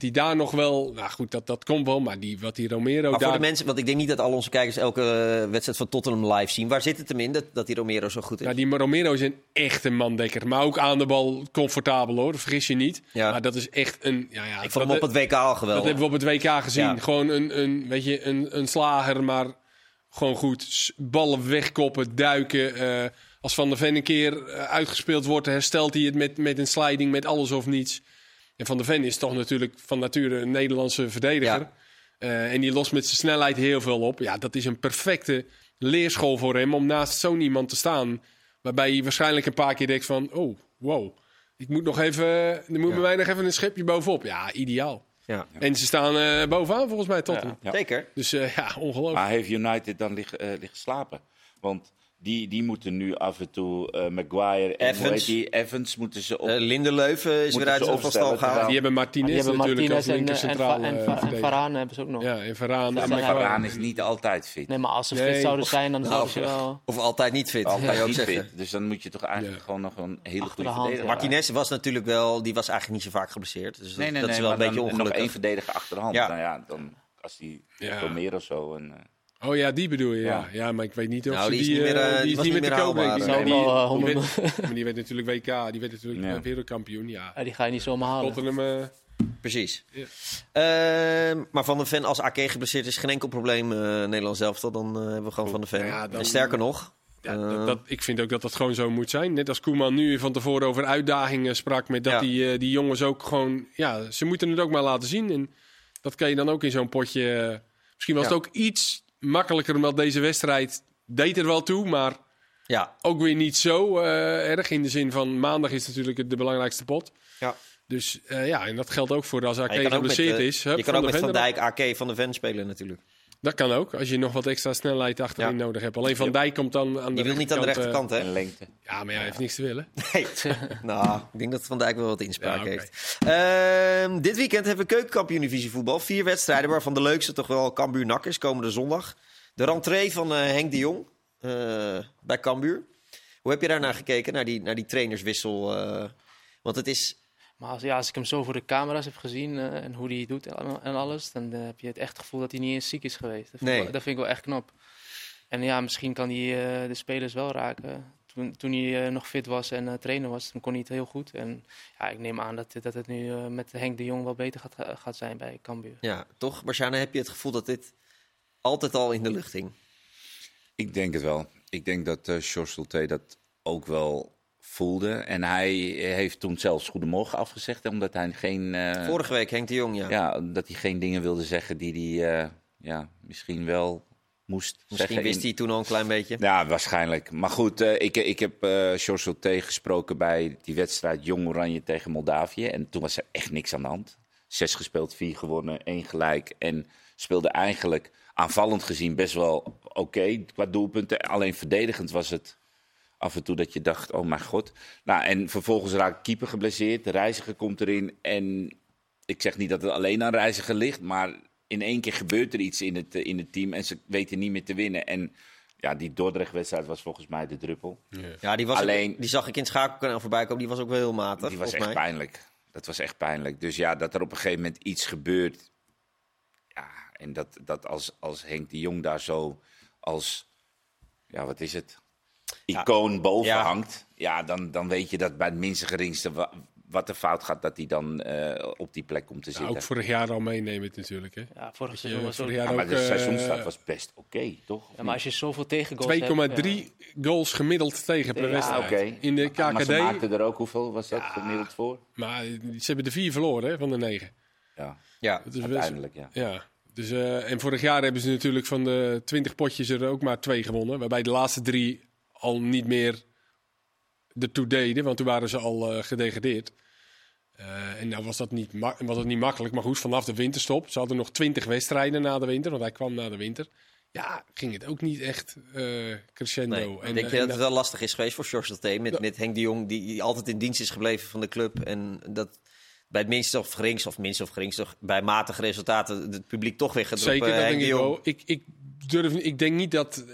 dat 0.00 0.12
Dat 0.14 0.22
hij 0.22 0.24
daar 0.24 0.36
nog 0.36 0.50
wel, 0.50 0.92
nou 0.94 1.10
goed, 1.10 1.30
dat, 1.30 1.46
dat 1.46 1.64
komt 1.64 1.86
wel, 1.86 2.00
maar 2.00 2.20
die, 2.20 2.38
wat 2.40 2.56
die 2.56 2.68
Romero 2.68 3.10
Maar 3.10 3.18
daar... 3.18 3.28
voor 3.28 3.38
de 3.38 3.44
mensen, 3.46 3.66
want 3.66 3.78
ik 3.78 3.86
denk 3.86 3.96
niet 3.98 4.08
dat 4.08 4.20
al 4.20 4.32
onze 4.32 4.50
kijkers 4.50 4.76
elke 4.76 5.00
eh, 5.00 5.50
wedstrijd 5.50 5.78
van 5.78 5.88
Tottenham 5.88 6.32
live 6.32 6.52
zien. 6.52 6.68
Waar 6.68 6.82
zit 6.82 6.98
het 6.98 7.08
hem 7.08 7.20
in 7.20 7.32
dat, 7.32 7.44
dat 7.52 7.66
die 7.66 7.74
Romero 7.76 8.08
zo 8.08 8.20
goed 8.20 8.40
is? 8.40 8.46
Ja, 8.46 8.52
die 8.54 8.76
Romero 8.76 9.12
is 9.12 9.20
een 9.20 9.34
echte 9.52 9.90
mandekker. 9.90 10.48
Maar 10.48 10.62
ook 10.62 10.78
aan 10.78 10.98
de 10.98 11.06
bal 11.06 11.42
comfortabel 11.52 12.16
hoor, 12.16 12.38
vergis 12.38 12.66
je 12.66 12.74
niet. 12.74 13.02
Ja. 13.12 13.30
Maar 13.30 13.42
dat 13.42 13.54
is 13.54 13.68
echt 13.70 13.98
een... 14.00 14.26
Ja, 14.30 14.44
ja, 14.44 14.62
ik 14.62 14.70
vond 14.70 14.84
hem 14.84 14.94
op 14.96 15.02
het 15.02 15.12
WK 15.12 15.32
al 15.32 15.48
Dat 15.48 15.58
geweldig. 15.58 15.84
hebben 15.84 16.02
we 16.10 16.14
op 16.14 16.20
het 16.20 16.42
WK 16.42 16.62
gezien. 16.62 16.84
Ja. 16.84 16.96
Gewoon 16.96 17.28
een, 17.28 17.58
een, 17.60 17.88
weet 17.88 18.04
je, 18.04 18.26
een, 18.26 18.58
een 18.58 18.68
slager, 18.68 19.24
maar 19.24 19.46
gewoon 20.10 20.36
goed. 20.36 20.92
Ballen 20.96 21.48
wegkoppen, 21.48 22.14
duiken. 22.16 22.74
eh, 22.74 23.10
als 23.40 23.54
Van 23.54 23.68
der 23.68 23.78
Ven 23.78 23.96
een 23.96 24.02
keer 24.02 24.46
eh, 24.46 24.64
uitgespeeld 24.64 25.24
wordt, 25.24 25.46
herstelt 25.46 25.94
hij 25.94 26.02
het 26.02 26.14
met, 26.14 26.38
met 26.38 26.58
een 26.58 26.66
sliding, 26.66 27.10
met 27.10 27.26
alles 27.26 27.50
of 27.50 27.66
niets. 27.66 28.02
En 28.58 28.66
Van 28.66 28.76
der 28.76 28.86
Ven 28.86 29.04
is 29.04 29.16
toch 29.16 29.34
natuurlijk 29.34 29.74
van 29.76 29.98
nature 29.98 30.40
een 30.40 30.50
Nederlandse 30.50 31.10
verdediger. 31.10 31.58
Ja. 31.58 31.72
Eh, 32.18 32.52
en 32.52 32.60
die 32.60 32.72
lost 32.72 32.92
met 32.92 33.04
zijn 33.04 33.16
snelheid 33.16 33.56
heel 33.56 33.80
veel 33.80 34.00
op. 34.00 34.18
Ja, 34.18 34.36
dat 34.36 34.54
is 34.54 34.64
een 34.64 34.78
perfecte 34.78 35.44
leerschool 35.78 36.36
voor 36.36 36.56
hem 36.56 36.74
om 36.74 36.86
naast 36.86 37.18
zo'n 37.18 37.40
iemand 37.40 37.68
te 37.68 37.76
staan. 37.76 38.22
Waarbij 38.60 38.90
hij 38.90 39.02
waarschijnlijk 39.02 39.46
een 39.46 39.54
paar 39.54 39.74
keer 39.74 39.86
denkt 39.86 40.06
van, 40.06 40.30
oh, 40.32 40.58
wow. 40.76 41.16
Ik 41.56 41.68
moet 41.68 41.84
nog 41.84 41.98
even, 41.98 42.26
er 42.26 42.64
moet 42.66 42.90
bij 42.90 43.00
mij 43.00 43.16
nog 43.16 43.26
even 43.26 43.44
een 43.44 43.52
schepje 43.52 43.84
bovenop. 43.84 44.24
Ja, 44.24 44.52
ideaal. 44.52 45.06
Ja. 45.24 45.46
En 45.58 45.74
ze 45.74 45.86
staan 45.86 46.16
eh, 46.16 46.48
bovenaan 46.48 46.88
volgens 46.88 47.08
mij, 47.08 47.22
Tottenham. 47.22 47.58
Ja. 47.60 47.72
Zeker. 47.72 48.08
Dus 48.14 48.32
eh, 48.32 48.54
ja, 48.56 48.74
ongelooflijk. 48.78 49.14
Maar 49.14 49.28
heeft 49.28 49.48
United 49.48 49.98
dan 49.98 50.14
liggen, 50.14 50.38
eh, 50.38 50.48
liggen 50.48 50.78
slapen? 50.78 51.20
Want 51.60 51.92
die, 52.20 52.48
die 52.48 52.62
moeten 52.62 52.96
nu 52.96 53.14
af 53.14 53.40
en 53.40 53.50
toe 53.50 53.92
eh, 53.92 54.08
Maguire 54.08 54.76
en 54.76 54.88
Evans. 54.94 55.24
die? 55.24 55.48
Evans 55.48 55.96
moeten 55.96 56.22
ze 56.22 56.38
op. 56.38 56.48
Eh, 56.48 56.56
Lindeleuven 56.58 57.46
is 57.46 57.54
weer 57.56 57.68
uit 57.68 57.84
van 57.84 58.10
stal 58.10 58.36
gehaald. 58.36 58.64
die 58.64 58.74
hebben 58.74 58.92
Martinez, 58.92 59.26
Die 59.26 59.36
hebben 59.36 59.56
natuurlijk 59.56 59.90
als 59.92 60.06
Martinez 60.06 60.42
en, 60.42 60.48
linker 60.48 60.66
eh, 60.84 61.32
en. 61.32 61.38
Varane 61.40 61.78
hebben 61.78 61.94
ze 61.94 62.00
ook 62.02 62.08
nog. 62.08 62.22
Ja, 62.22 62.38
en 62.38 62.54
ja, 62.68 62.86
en 62.86 63.08
maar. 63.08 63.20
Varane 63.20 63.66
is 63.66 63.76
niet 63.76 64.00
altijd 64.00 64.48
fit. 64.48 64.68
Nee, 64.68 64.78
maar 64.78 64.90
als 64.90 65.08
ze 65.08 65.14
Nee, 65.14 65.32
fit 65.32 65.40
zouden 65.42 65.62
of- 65.62 65.70
zijn, 65.70 65.92
dan 65.92 66.00
Nou, 66.00 66.12
zouden 66.12 66.32
ze 66.32 66.40
wel... 66.40 66.82
Of 66.84 66.98
altijd 66.98 67.32
niet 67.32 67.50
fit, 67.50 67.64
Altijd 67.64 68.00
ook 68.00 68.06
niet 68.06 68.16
zeggen. 68.16 68.34
fit. 68.34 68.58
Dus 68.58 68.70
dan 68.70 68.86
moet 68.86 69.02
je 69.02 69.10
toch 69.10 69.22
eigenlijk 69.22 69.58
Ja. 69.58 69.64
gewoon 69.64 69.80
nog 69.80 69.96
een 69.96 70.18
hele 70.22 70.42
Achter 70.42 70.54
goede 70.54 70.70
de 70.70 70.74
verdediger. 70.76 71.06
Martinez 71.06 71.48
was 71.50 71.68
natuurlijk 71.68 72.04
wel, 72.04 72.42
die 72.42 72.54
was 72.54 72.68
eigenlijk 72.68 73.02
niet 73.04 73.12
zo 73.12 73.18
vaak 73.18 73.30
geblesseerd. 73.30 73.78
Dus 73.78 73.96
Nee, 73.96 74.10
nee, 74.10 74.20
dat 74.20 74.30
nee, 74.30 74.38
is 74.38 74.42
wel 74.42 74.52
een 74.52 74.58
beetje 74.58 74.74
dan 74.74 74.82
nog 74.84 74.92
ongelukkig. 74.92 75.20
één 75.20 75.30
verdediger 75.30 75.74
achterhand. 75.74 76.14
Nou 76.14 76.36
ja, 76.38 76.64
dan 76.66 76.94
als 77.20 77.36
die 77.36 77.64
Ja. 77.78 77.98
Romero 78.00 78.38
zo. 78.38 78.74
En, 78.74 78.90
eh, 78.92 78.98
Oh 79.44 79.56
ja, 79.56 79.70
die 79.72 79.88
bedoel 79.88 80.12
je, 80.12 80.20
ja. 80.22 80.48
Ja. 80.52 80.72
maar 80.72 80.84
ik 80.84 80.92
weet 80.94 81.08
niet 81.08 81.28
of 81.28 81.34
Nou, 81.34 81.44
ze 81.44 81.50
die 81.50 81.60
is 81.60 81.66
die... 81.66 81.74
niet 81.74 81.84
meer, 81.84 81.96
eh, 81.96 82.06
eh, 82.08 82.14
die 82.16 82.22
die 82.22 82.36
is 82.38 82.42
niet 82.42 82.52
meer 82.60 82.70
te 82.70 82.76
koop, 82.76 82.94
denk 82.94 83.06
ik. 83.06 83.12
eh. 83.12 83.24
die- 83.26 83.32
Zou 83.34 83.44
wel, 83.44 83.66
eh, 83.68 83.78
die 83.78 83.86
honderd 83.88 84.34
werd- 84.34 84.62
Maar 84.62 84.74
die 84.74 84.84
werd 84.84 84.96
natuurlijk 84.96 85.28
WK, 85.28 85.70
die 85.72 85.80
werd 85.80 85.92
natuurlijk 85.92 86.24
Ja. 86.24 86.34
eh, 86.34 86.40
wereldkampioen. 86.42 87.08
Ja, 87.08 87.32
Ja, 87.36 87.44
die 87.44 87.54
ga 87.54 87.64
je 87.64 87.72
niet 87.72 87.82
zomaar 87.82 88.08
halen. 88.08 88.32
Tottenham... 88.32 88.80
eh, 88.80 88.86
Precies. 89.40 89.84
Ja. 89.90 90.04
Ehm, 90.52 91.44
maar 91.52 91.64
Van 91.64 91.76
der 91.76 91.86
Ven, 91.86 92.04
als 92.04 92.20
AK 92.20 92.38
geblesseerd 92.40 92.86
is, 92.86 92.96
geen 92.96 93.10
enkel 93.10 93.28
probleem. 93.28 93.72
eh 93.72 93.78
Nederland 94.04 94.36
zelf, 94.36 94.60
dan 94.60 94.96
eh, 94.96 95.02
hebben 95.04 95.24
we 95.24 95.30
gewoon 95.30 95.50
Van 95.50 95.60
der 95.60 95.68
Ven. 95.68 95.86
Ja, 95.86 96.08
dan- 96.08 96.18
En 96.20 96.26
sterker 96.26 96.58
nog, 96.58 96.96
Ja, 97.22 97.32
Eh. 97.32 97.40
dat, 97.40 97.66
dat- 97.66 97.80
ik 97.84 98.02
vind 98.02 98.20
ook 98.20 98.28
dat 98.28 98.42
dat 98.42 98.54
gewoon 98.56 98.74
zo 98.74 98.90
moet 98.90 99.10
zijn. 99.10 99.32
Net 99.32 99.48
als 99.48 99.60
Koeman 99.60 99.94
nu 99.94 100.18
van 100.18 100.32
tevoren 100.32 100.68
over 100.68 100.84
uitdagingen 100.84 101.56
sprak. 101.56 101.88
Met 101.88 102.04
dat 102.04 102.12
Ja. 102.12 102.20
die, 102.20 102.52
eh, 102.52 102.58
die 102.58 102.70
jongens 102.70 103.02
ook 103.02 103.22
gewoon... 103.22 103.66
Ja, 103.74 104.10
ze 104.10 104.24
moeten 104.24 104.48
het 104.50 104.60
ook 104.60 104.70
maar 104.70 104.82
laten 104.82 105.08
zien. 105.08 105.30
En 105.30 105.50
dat 106.00 106.14
kan 106.14 106.28
je 106.28 106.34
dan 106.34 106.48
ook 106.48 106.64
in 106.64 106.70
zo'n 106.70 106.88
potje... 106.88 107.34
eh, 107.34 107.56
misschien 107.94 108.14
was 108.14 108.24
Ja. 108.28 108.34
het 108.34 108.38
ook 108.46 108.54
iets 108.54 109.04
makkelijker. 109.18 109.74
Omdat 109.74 109.96
deze 109.96 110.20
wedstrijd 110.20 110.82
deed 111.06 111.38
er 111.38 111.46
wel 111.46 111.62
toe. 111.62 111.88
Maar 111.88 112.16
ja, 112.66 112.96
ook 113.02 113.20
weer 113.20 113.34
niet 113.34 113.56
zo 113.56 113.98
eh, 113.98 114.50
erg. 114.50 114.70
In 114.70 114.82
de 114.82 114.88
zin 114.88 115.12
van 115.12 115.40
maandag 115.40 115.70
is 115.70 115.86
natuurlijk 115.86 116.30
de 116.30 116.36
belangrijkste 116.36 116.84
pot. 116.84 117.12
Ja. 117.40 117.56
Dus 117.86 118.20
eh, 118.26 118.46
ja, 118.46 118.66
en 118.66 118.76
dat 118.76 118.90
geldt 118.90 119.12
ook 119.12 119.24
voor 119.24 119.46
als 119.46 119.58
AK 119.58 119.72
geblesseerd 119.72 120.38
eh, 120.38 120.46
is. 120.46 120.64
Hup, 120.64 120.76
je 120.76 120.82
kan 120.82 120.94
ook 120.94 121.00
de 121.00 121.06
met 121.06 121.20
Van 121.20 121.32
Ven 121.32 121.42
erop. 121.42 121.54
Dijk, 121.56 121.78
AK, 121.90 121.96
Van 121.96 122.06
der 122.06 122.16
Ven 122.16 122.34
spelen 122.34 122.66
natuurlijk. 122.66 123.00
Dat 123.40 123.54
kan 123.54 123.72
ook, 123.72 123.94
als 123.94 124.08
je 124.08 124.16
nog 124.18 124.32
wat 124.32 124.46
extra 124.46 124.72
snelheid 124.72 125.20
achterin 125.20 125.58
Ja. 125.58 125.64
nodig 125.64 125.82
hebt. 125.82 125.96
Alleen 125.96 126.16
Van 126.16 126.32
Dijk 126.32 126.54
komt 126.54 126.72
dan 126.72 127.00
aan 127.00 127.08
de 127.08 127.14
Die 127.14 127.24
wil 127.24 127.36
niet 127.40 127.52
aan 127.52 127.58
de 127.60 127.64
rechterkant, 127.64 128.10
rechterkant, 128.10 128.10
hè? 128.10 128.18
en 128.18 128.32
lengte. 128.32 128.64
eh, 128.64 128.70
ja, 128.84 129.04
maar 129.04 129.12
ja, 129.12 129.18
hij 129.18 129.24
heeft 129.26 129.38
niks 129.38 129.54
te 129.54 129.62
willen. 129.62 129.88
Nee. 130.12 130.26
nou, 130.82 131.20
ik 131.32 131.38
denk 131.38 131.52
dat 131.52 131.66
Van 131.66 131.78
Dijk 131.78 131.96
wel 131.96 132.06
wat 132.06 132.20
inspraak 132.20 132.64
heeft. 132.64 133.16
Ehm, 133.26 134.20
dit 134.20 134.36
weekend 134.36 134.66
hebben 134.66 134.86
we 134.86 134.94
keukenkampioen-divisie 134.94 135.70
voetbal. 135.70 136.00
Vier 136.00 136.24
wedstrijden, 136.24 136.70
waarvan 136.70 136.94
de 136.94 137.02
leukste 137.02 137.32
toch 137.32 137.46
wel 137.46 137.72
Cambuur-NAC 137.72 138.26
is, 138.26 138.38
komende 138.38 138.70
zondag. 138.70 139.16
De 139.54 139.64
rentree 139.64 140.12
van 140.12 140.32
eh, 140.32 140.38
Henk 140.38 140.70
de 140.70 140.78
Jong 140.78 141.06
eh, 141.40 141.98
bij 142.20 142.40
Cambuur. 142.40 142.82
Hoe 143.42 143.52
heb 143.52 143.60
je 143.62 143.68
daarnaar 143.68 143.94
gekeken, 143.94 144.32
naar 144.32 144.44
die, 144.44 144.62
naar 144.62 144.74
die 144.74 144.86
trainerswissel? 144.86 145.76
eh? 145.76 146.04
want 146.62 146.76
het 146.76 146.86
is... 146.86 147.17
Maar 147.58 147.70
als, 147.70 147.82
ja, 147.82 147.96
als 147.96 148.08
ik 148.08 148.14
hem 148.14 148.24
zo 148.24 148.42
voor 148.42 148.52
de 148.52 148.64
camera's 148.64 149.04
heb 149.04 149.16
gezien 149.16 149.58
eh, 149.58 149.84
en 149.84 149.94
hoe 149.94 150.08
hij 150.08 150.16
het 150.16 150.28
doet 150.28 150.46
en, 150.46 150.82
en 150.82 150.94
alles, 150.94 151.32
dan 151.32 151.52
eh, 151.52 151.64
heb 151.64 151.80
je 151.80 151.86
het 151.86 151.98
echt 151.98 152.18
gevoel 152.18 152.40
dat 152.40 152.50
hij 152.50 152.60
niet 152.60 152.74
eens 152.74 152.88
ziek 152.88 153.04
is 153.04 153.16
geweest. 153.16 153.50
Dat 153.50 153.60
vind, 153.60 153.70
Nee. 153.70 153.76
ik, 153.76 153.82
wel, 153.82 153.92
dat 153.92 154.02
vind 154.02 154.16
ik 154.16 154.22
wel 154.22 154.32
echt 154.32 154.40
knap. 154.42 154.72
En 155.48 155.62
ja, 155.62 155.80
misschien 155.80 156.12
kan 156.12 156.28
hij 156.30 156.82
eh, 156.82 156.88
de 156.88 156.94
spelers 156.94 157.34
wel 157.34 157.52
raken. 157.52 158.12
Toen, 158.26 158.56
toen 158.56 158.72
hij 158.72 159.10
nog 159.10 159.28
fit 159.28 159.46
was 159.46 159.70
en 159.70 160.00
trainer 160.00 160.30
was, 160.30 160.48
toen 160.48 160.60
kon 160.60 160.72
hij 160.72 160.80
het 160.80 160.88
heel 160.90 161.06
goed. 161.06 161.30
En 161.34 161.64
ja, 161.98 162.08
ik 162.08 162.18
neem 162.18 162.40
aan 162.40 162.56
dat, 162.56 162.72
dat 162.82 162.94
het 162.94 163.06
nu 163.06 163.32
met 163.32 163.72
Henk 163.72 163.96
de 163.96 164.04
Jong 164.04 164.24
wel 164.24 164.34
beter 164.34 164.60
gaat, 164.60 164.98
gaat 164.98 165.16
zijn 165.16 165.36
bij 165.36 165.58
Cambuur. 165.62 165.96
Ja, 166.00 166.26
toch? 166.36 166.64
Marciana, 166.64 166.96
heb 166.96 167.12
je 167.12 167.18
het 167.18 167.28
gevoel 167.28 167.52
dat 167.52 167.66
dit 167.66 167.92
altijd 168.60 168.94
al 168.94 169.12
in 169.12 169.22
de 169.22 169.30
lucht 169.30 169.52
hing? 169.52 169.72
Ik 170.74 170.94
denk 170.94 171.12
het 171.14 171.22
wel. 171.22 171.46
Ik 171.68 171.84
denk 171.84 172.04
dat 172.04 172.28
uh, 172.28 172.40
Solté 172.40 173.06
dat 173.06 173.38
ook 173.62 173.86
wel 173.86 174.37
voelde. 174.78 175.12
En 175.12 175.44
hij 175.44 175.70
heeft 176.14 176.40
toen 176.40 176.58
zelfs 176.58 176.88
Goedemorgen 176.88 177.38
afgezegd, 177.38 177.86
omdat 177.86 178.12
hij 178.12 178.32
geen... 178.32 178.74
eh, 178.74 179.06
Vorige 179.06 179.32
week 179.32 179.50
Henk 179.50 179.68
de 179.68 179.74
Jong, 179.74 179.96
ja. 179.96 180.08
ja, 180.08 180.40
dat 180.40 180.68
hij 180.68 180.76
geen 180.76 180.98
dingen 180.98 181.22
wilde 181.22 181.44
zeggen 181.44 181.76
die 181.76 182.20
hij 182.20 182.40
eh, 182.42 182.48
ja, 182.76 183.08
misschien 183.20 183.64
wel 183.64 184.06
moest 184.44 184.76
Misschien 184.88 184.96
zeggen. 185.14 185.22
wist 185.22 185.42
hij 185.42 185.52
toen 185.52 185.70
al 185.70 185.78
een 185.78 185.84
klein 185.84 186.08
beetje. 186.08 186.36
Ja, 186.40 186.66
waarschijnlijk. 186.66 187.30
Maar 187.30 187.50
goed, 187.50 187.80
eh, 187.80 187.92
ik, 187.92 188.16
ik 188.16 188.38
heb 188.38 188.62
eh 188.62 188.92
George 188.96 189.34
gesproken 189.40 190.16
bij 190.18 190.56
die 190.62 190.74
wedstrijd 190.74 191.24
Jong 191.24 191.48
Oranje 191.48 191.82
tegen 191.82 192.10
Moldavië. 192.10 192.66
En 192.66 192.88
toen 192.88 193.02
was 193.02 193.16
er 193.16 193.24
echt 193.32 193.50
niks 193.50 193.74
aan 193.74 193.82
de 193.82 193.88
hand. 193.88 194.18
Zes 194.46 194.74
gespeeld, 194.74 195.14
vier 195.14 195.36
gewonnen, 195.36 195.82
één 195.84 196.04
gelijk. 196.04 196.52
En 196.58 196.86
speelde 197.16 197.48
eigenlijk 197.48 198.10
aanvallend 198.34 198.82
gezien 198.82 199.14
best 199.14 199.34
wel 199.34 199.78
oké 199.92 200.36
qua 200.44 200.66
doelpunten. 200.66 201.18
Alleen 201.18 201.54
verdedigend 201.54 202.10
was 202.10 202.30
het 202.30 202.57
af 203.18 203.36
en 203.36 203.42
toe 203.42 203.56
dat 203.56 203.72
je 203.72 203.80
dacht, 203.80 204.12
oh 204.12 204.26
mijn 204.26 204.40
god. 204.40 204.72
Nou, 205.04 205.24
en 205.24 205.48
vervolgens 205.48 205.92
raakt 205.92 206.22
keeper 206.22 206.46
geblesseerd. 206.48 207.04
De 207.04 207.10
reiziger 207.10 207.54
komt 207.54 207.80
erin. 207.80 208.18
En 208.22 208.76
ik 209.24 209.42
zeg 209.42 209.56
niet 209.56 209.68
dat 209.68 209.82
het 209.82 209.90
alleen 209.90 210.22
aan 210.22 210.34
reiziger 210.34 210.74
ligt, 210.74 211.00
maar 211.00 211.40
in 211.66 211.82
één 211.82 212.00
keer 212.00 212.12
gebeurt 212.12 212.54
er 212.54 212.60
iets 212.60 212.80
in 212.82 212.96
het, 212.96 213.14
eh, 213.14 213.24
in 213.24 213.38
het 213.38 213.52
team 213.52 213.72
en 213.72 213.84
ze 213.84 213.98
weten 214.06 214.38
niet 214.38 214.50
meer 214.50 214.64
te 214.64 214.74
winnen. 214.74 215.06
En 215.06 215.34
ja, 215.76 215.94
die 215.94 216.12
Dordrecht-wedstrijd 216.12 216.86
was 216.86 217.02
volgens 217.02 217.26
mij 217.26 217.46
de 217.46 217.56
druppel. 217.56 218.04
Ja, 218.40 218.56
die, 218.56 218.66
was 218.66 218.78
Alleen- 218.78 219.12
ook- 219.12 219.20
die 219.20 219.28
zag 219.28 219.46
ik 219.48 219.54
in 219.56 219.62
het 219.62 219.70
schakelkanaal 219.70 220.20
voorbij 220.20 220.42
komen. 220.42 220.58
Die 220.58 220.68
was 220.68 220.78
ook 220.78 220.88
wel 220.88 220.98
heel 220.98 221.12
matig, 221.12 221.48
Die 221.48 221.58
was 221.58 221.72
echt 221.72 221.84
mij. 221.84 221.94
pijnlijk. 221.94 222.44
Dat 222.72 222.86
was 222.86 222.98
echt 222.98 223.16
pijnlijk. 223.16 223.60
Dus 223.60 223.76
ja, 223.76 223.94
dat 223.94 224.14
er 224.14 224.20
op 224.20 224.30
een 224.30 224.36
gegeven 224.36 224.62
moment 224.62 224.82
iets 224.82 225.06
gebeurt. 225.06 225.70
Ja, 226.68 226.90
en 227.12 227.32
dat, 227.32 227.58
dat 227.62 227.86
als, 227.86 228.16
als 228.20 228.42
Henk 228.46 228.70
de 228.70 228.78
Jong 228.78 229.02
daar 229.02 229.20
zo 229.20 229.62
als, 230.00 230.48
ja, 231.26 231.46
wat 231.46 231.60
is 231.60 231.72
het? 231.72 231.98
Icoon 232.76 233.20
boven 233.20 233.46
Ja. 233.46 233.62
hangt. 233.62 234.06
Ja, 234.14 234.42
dan, 234.42 234.70
dan 234.70 234.88
weet 234.88 235.10
je 235.10 235.18
dat 235.18 235.36
bij 235.36 235.46
het 235.48 235.56
minste 235.56 235.86
geringste 235.86 236.32
wa- 236.32 236.50
wat 236.90 237.08
er 237.08 237.14
fout 237.14 237.44
gaat, 237.44 237.62
dat 237.62 237.76
hij 237.76 237.86
dan 237.86 238.20
eh, 238.20 238.72
op 238.76 238.92
die 238.92 239.02
plek 239.02 239.26
komt 239.26 239.42
te 239.42 239.50
zitten. 239.50 239.68
ook 239.70 239.82
vorig 239.82 240.06
jaar 240.06 240.32
al 240.32 240.40
meenemen 240.40 240.90
natuurlijk. 240.94 241.34
Hè. 241.34 241.42
Ja, 241.54 241.70
vorig 241.72 241.92
Je, 241.92 241.98
seizoen 241.98 242.22
was 242.22 242.36
het 242.36 242.46
vorig 242.46 242.60
ook- 242.60 242.64
jaar 242.66 242.70
ja, 242.70 242.76
maar 242.76 242.84
ook, 242.84 242.90
de 242.90 242.96
eh, 242.98 243.06
seizoenstart 243.06 243.64
was 243.64 243.84
best 243.84 244.12
oké, 244.14 244.54
toch? 244.66 244.90
Ja, 244.96 245.02
maar 245.02 245.14
als 245.14 245.22
je 245.22 245.30
zoveel 245.30 245.66
tegengoals 245.66 246.18
2,3 246.20 246.24
hebt... 246.28 246.92
goals 247.22 247.52
gemiddeld 247.52 248.04
tegen 248.04 248.34
per 248.34 248.42
Ja, 248.44 248.50
wedstrijd. 248.50 249.16
In 249.20 249.34
de 249.36 249.50
Maar 249.56 249.70
ze 249.84 249.92
KKD, 249.92 249.98
maakten 249.98 250.32
er 250.32 250.40
ook, 250.40 250.56
hoeveel 250.56 250.92
was 250.92 251.08
dat 251.08 251.22
gemiddeld 251.22 251.74
voor? 251.74 251.98
maar 252.14 252.42
ze 252.44 252.82
hebben 252.86 253.04
de 253.04 253.10
vier 253.10 253.32
verloren 253.32 253.70
hè, 253.70 253.78
van 253.78 253.90
de 253.90 253.96
negen. 253.96 254.30
Ja, 254.76 254.96
Ja, 255.20 255.42
best- 255.44 255.60
uiteindelijk, 255.62 256.14
ja. 256.14 256.28
Ja. 256.32 256.62
Dus, 256.94 257.10
eh, 257.10 257.50
en 257.50 257.60
vorig 257.60 257.80
jaar 257.80 258.02
hebben 258.02 258.22
ze 258.22 258.30
natuurlijk 258.30 258.66
van 258.66 258.84
de 258.84 259.22
20 259.24 259.54
potjes 259.54 259.88
er 259.88 260.06
ook 260.08 260.22
maar 260.22 260.40
twee 260.40 260.62
gewonnen. 260.62 260.98
Waarbij 260.98 261.22
de 261.22 261.30
laatste 261.30 261.62
drie 261.62 262.00
al 262.38 262.60
niet 262.60 262.86
meer 262.86 263.24
ertoe 264.38 264.66
deden, 264.66 265.04
want 265.04 265.16
toen 265.16 265.26
waren 265.26 265.48
ze 265.48 265.58
al 265.58 265.92
eh, 265.92 266.02
gedegradeerd. 266.02 266.72
Eh, 267.52 268.00
en 268.00 268.08
nou 268.08 268.24
was 268.24 268.36
dat, 268.36 268.50
niet 268.50 268.70
was 268.98 269.16
dat 269.16 269.24
niet 269.24 269.38
makkelijk, 269.38 269.74
maar 269.74 269.82
goed, 269.82 269.98
vanaf 269.98 270.24
de 270.24 270.34
winterstop. 270.34 270.88
Ze 270.88 270.98
hadden 270.98 271.16
nog 271.16 271.30
20 271.30 271.64
wedstrijden 271.64 272.22
na 272.22 272.38
de 272.38 272.46
winter, 272.46 272.70
want 272.70 272.82
hij 272.82 272.92
kwam 272.92 273.14
na 273.14 273.28
de 273.28 273.36
winter. 273.36 273.68
Ja, 274.10 274.44
ging 274.54 274.72
het 274.72 274.86
ook 274.86 275.00
niet 275.00 275.20
echt 275.20 275.56
eh, 275.74 275.84
crescendo. 276.32 276.76
nee. 276.76 277.00
En, 277.02 277.14
denk 277.14 277.30
je 277.30 277.32
en 277.32 277.38
dat 277.38 277.48
het 277.48 277.58
wel 277.58 277.70
lastig 277.70 278.00
is 278.00 278.14
geweest 278.14 278.34
voor 278.34 278.44
George 278.44 278.66
Salté 278.66 278.98
met, 278.98 279.20
met 279.20 279.36
Henk 279.36 279.54
de 279.54 279.60
Jong, 279.60 279.88
die, 279.88 280.22
altijd 280.22 280.48
in 280.48 280.58
dienst 280.58 280.80
is 280.80 280.90
gebleven 280.90 281.28
van 281.28 281.40
de 281.40 281.48
club. 281.48 281.80
En 281.80 282.20
dat 282.30 282.58
bij 283.08 283.20
het 283.20 283.30
minste 283.30 283.58
of 283.58 283.72
geringste, 283.72 284.08
of 284.08 284.18
minste 284.18 284.42
of 284.42 284.48
geringste, 284.48 284.86
bij 285.00 285.22
matige 285.22 285.60
resultaten, 285.60 286.32
het 286.32 286.46
publiek 286.46 286.78
toch 286.78 286.92
weer 286.92 287.06
gaat 287.06 287.18
Zeker, 287.18 287.48
dat 287.48 287.56
denk 287.56 287.80
de 287.80 287.86
ik 287.86 287.92
wel. 287.92 288.18
Ik, 288.22 288.42
ik, 288.44 288.62
durf, 289.06 289.32
ik 289.32 289.58
denk 289.58 289.74
niet 289.74 289.90
dat... 289.90 290.24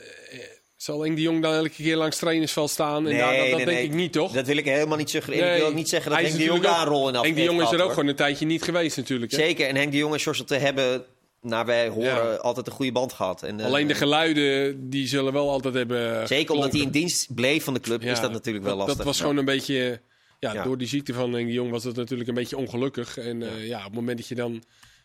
eh, 0.89 0.95
Zal 0.95 1.03
Henk 1.03 1.17
de 1.17 1.23
Jong 1.23 1.43
dan 1.43 1.55
elke 1.55 1.71
keer 1.71 1.97
langs 1.97 2.17
trainersveld 2.17 2.71
staan? 2.71 3.09
En 3.09 3.19
daar, 3.19 3.37
dat 3.37 3.47
dat 3.49 3.57
nee, 3.57 3.67
denk 3.67 3.79
nee. 3.79 3.87
ik 3.87 3.93
niet, 3.93 4.13
toch? 4.13 4.33
Dat 4.33 4.47
wil 4.47 4.57
ik 4.57 4.65
helemaal 4.65 4.99
niet 4.99 5.11
suggereren. 5.11 5.45
Ik 5.45 5.51
Nee. 5.51 5.61
wil 5.61 5.69
ook 5.69 5.75
niet 5.75 5.89
zeggen 5.89 6.11
dat 6.11 6.21
Henk 6.21 6.33
de 6.33 6.45
Jong 6.45 6.61
de 6.61 6.67
natuurlijk 6.67 6.83
aanrol 6.87 7.09
in 7.09 7.15
Henk 7.15 7.37
de 7.37 7.43
Jong 7.43 7.63
is 7.63 7.71
er 7.71 7.83
ook 7.83 7.93
gewoon 7.93 8.07
een 8.09 8.15
tijdje 8.15 8.47
niet 8.47 8.63
geweest 8.63 8.97
natuurlijk. 8.97 9.31
Hè? 9.33 9.37
Zeker, 9.39 9.69
en 9.69 9.77
Henk 9.77 9.91
de 9.93 9.99
Jong 9.99 10.15
en 10.25 10.47
te 10.47 10.55
hebben, 10.55 11.05
naar 11.41 11.67
wij 11.67 11.89
horen, 11.89 12.31
Ja. 12.31 12.35
altijd 12.35 12.67
een 12.67 12.73
goede 12.73 12.93
band 12.93 13.13
gehad. 13.13 13.43
En, 13.43 13.61
eh, 13.61 13.67
Alleen 13.67 13.87
de 13.87 13.95
geluiden, 13.95 14.91
die 14.91 15.07
zullen 15.07 15.33
wel 15.33 15.51
altijd 15.51 15.75
hebben 15.75 16.29
Zeker 16.29 16.55
omdat 16.55 16.73
hij 16.73 16.81
in 16.81 16.91
dienst 16.91 17.35
bleef 17.35 17.65
van 17.65 17.75
de 17.75 17.81
club, 17.81 18.03
Ja, 18.03 18.13
is 18.13 18.21
dat 18.21 18.33
natuurlijk 18.33 18.65
wel 18.65 18.77
lastig. 18.77 18.97
Dat 18.97 19.07
was 19.07 19.21
gewoon 19.21 19.37
een 19.37 19.45
beetje... 19.45 20.01
Ja, 20.39 20.63
door 20.63 20.79
die 20.79 20.89
ziekte 20.89 21.13
van 21.13 21.33
Henk 21.33 21.47
de 21.47 21.53
Jong 21.53 21.71
was 21.71 21.83
dat 21.83 21.97
natuurlijk 21.97 22.29
een 22.29 22.35
beetje 22.35 22.57
ongelukkig. 22.57 23.19
En 23.19 23.43
eh, 23.43 23.67
ja, 23.67 23.79
op 23.79 23.85
het 23.85 23.95
moment 23.95 24.19
dat 24.19 24.29
je 24.29 24.35
dan 24.35 24.65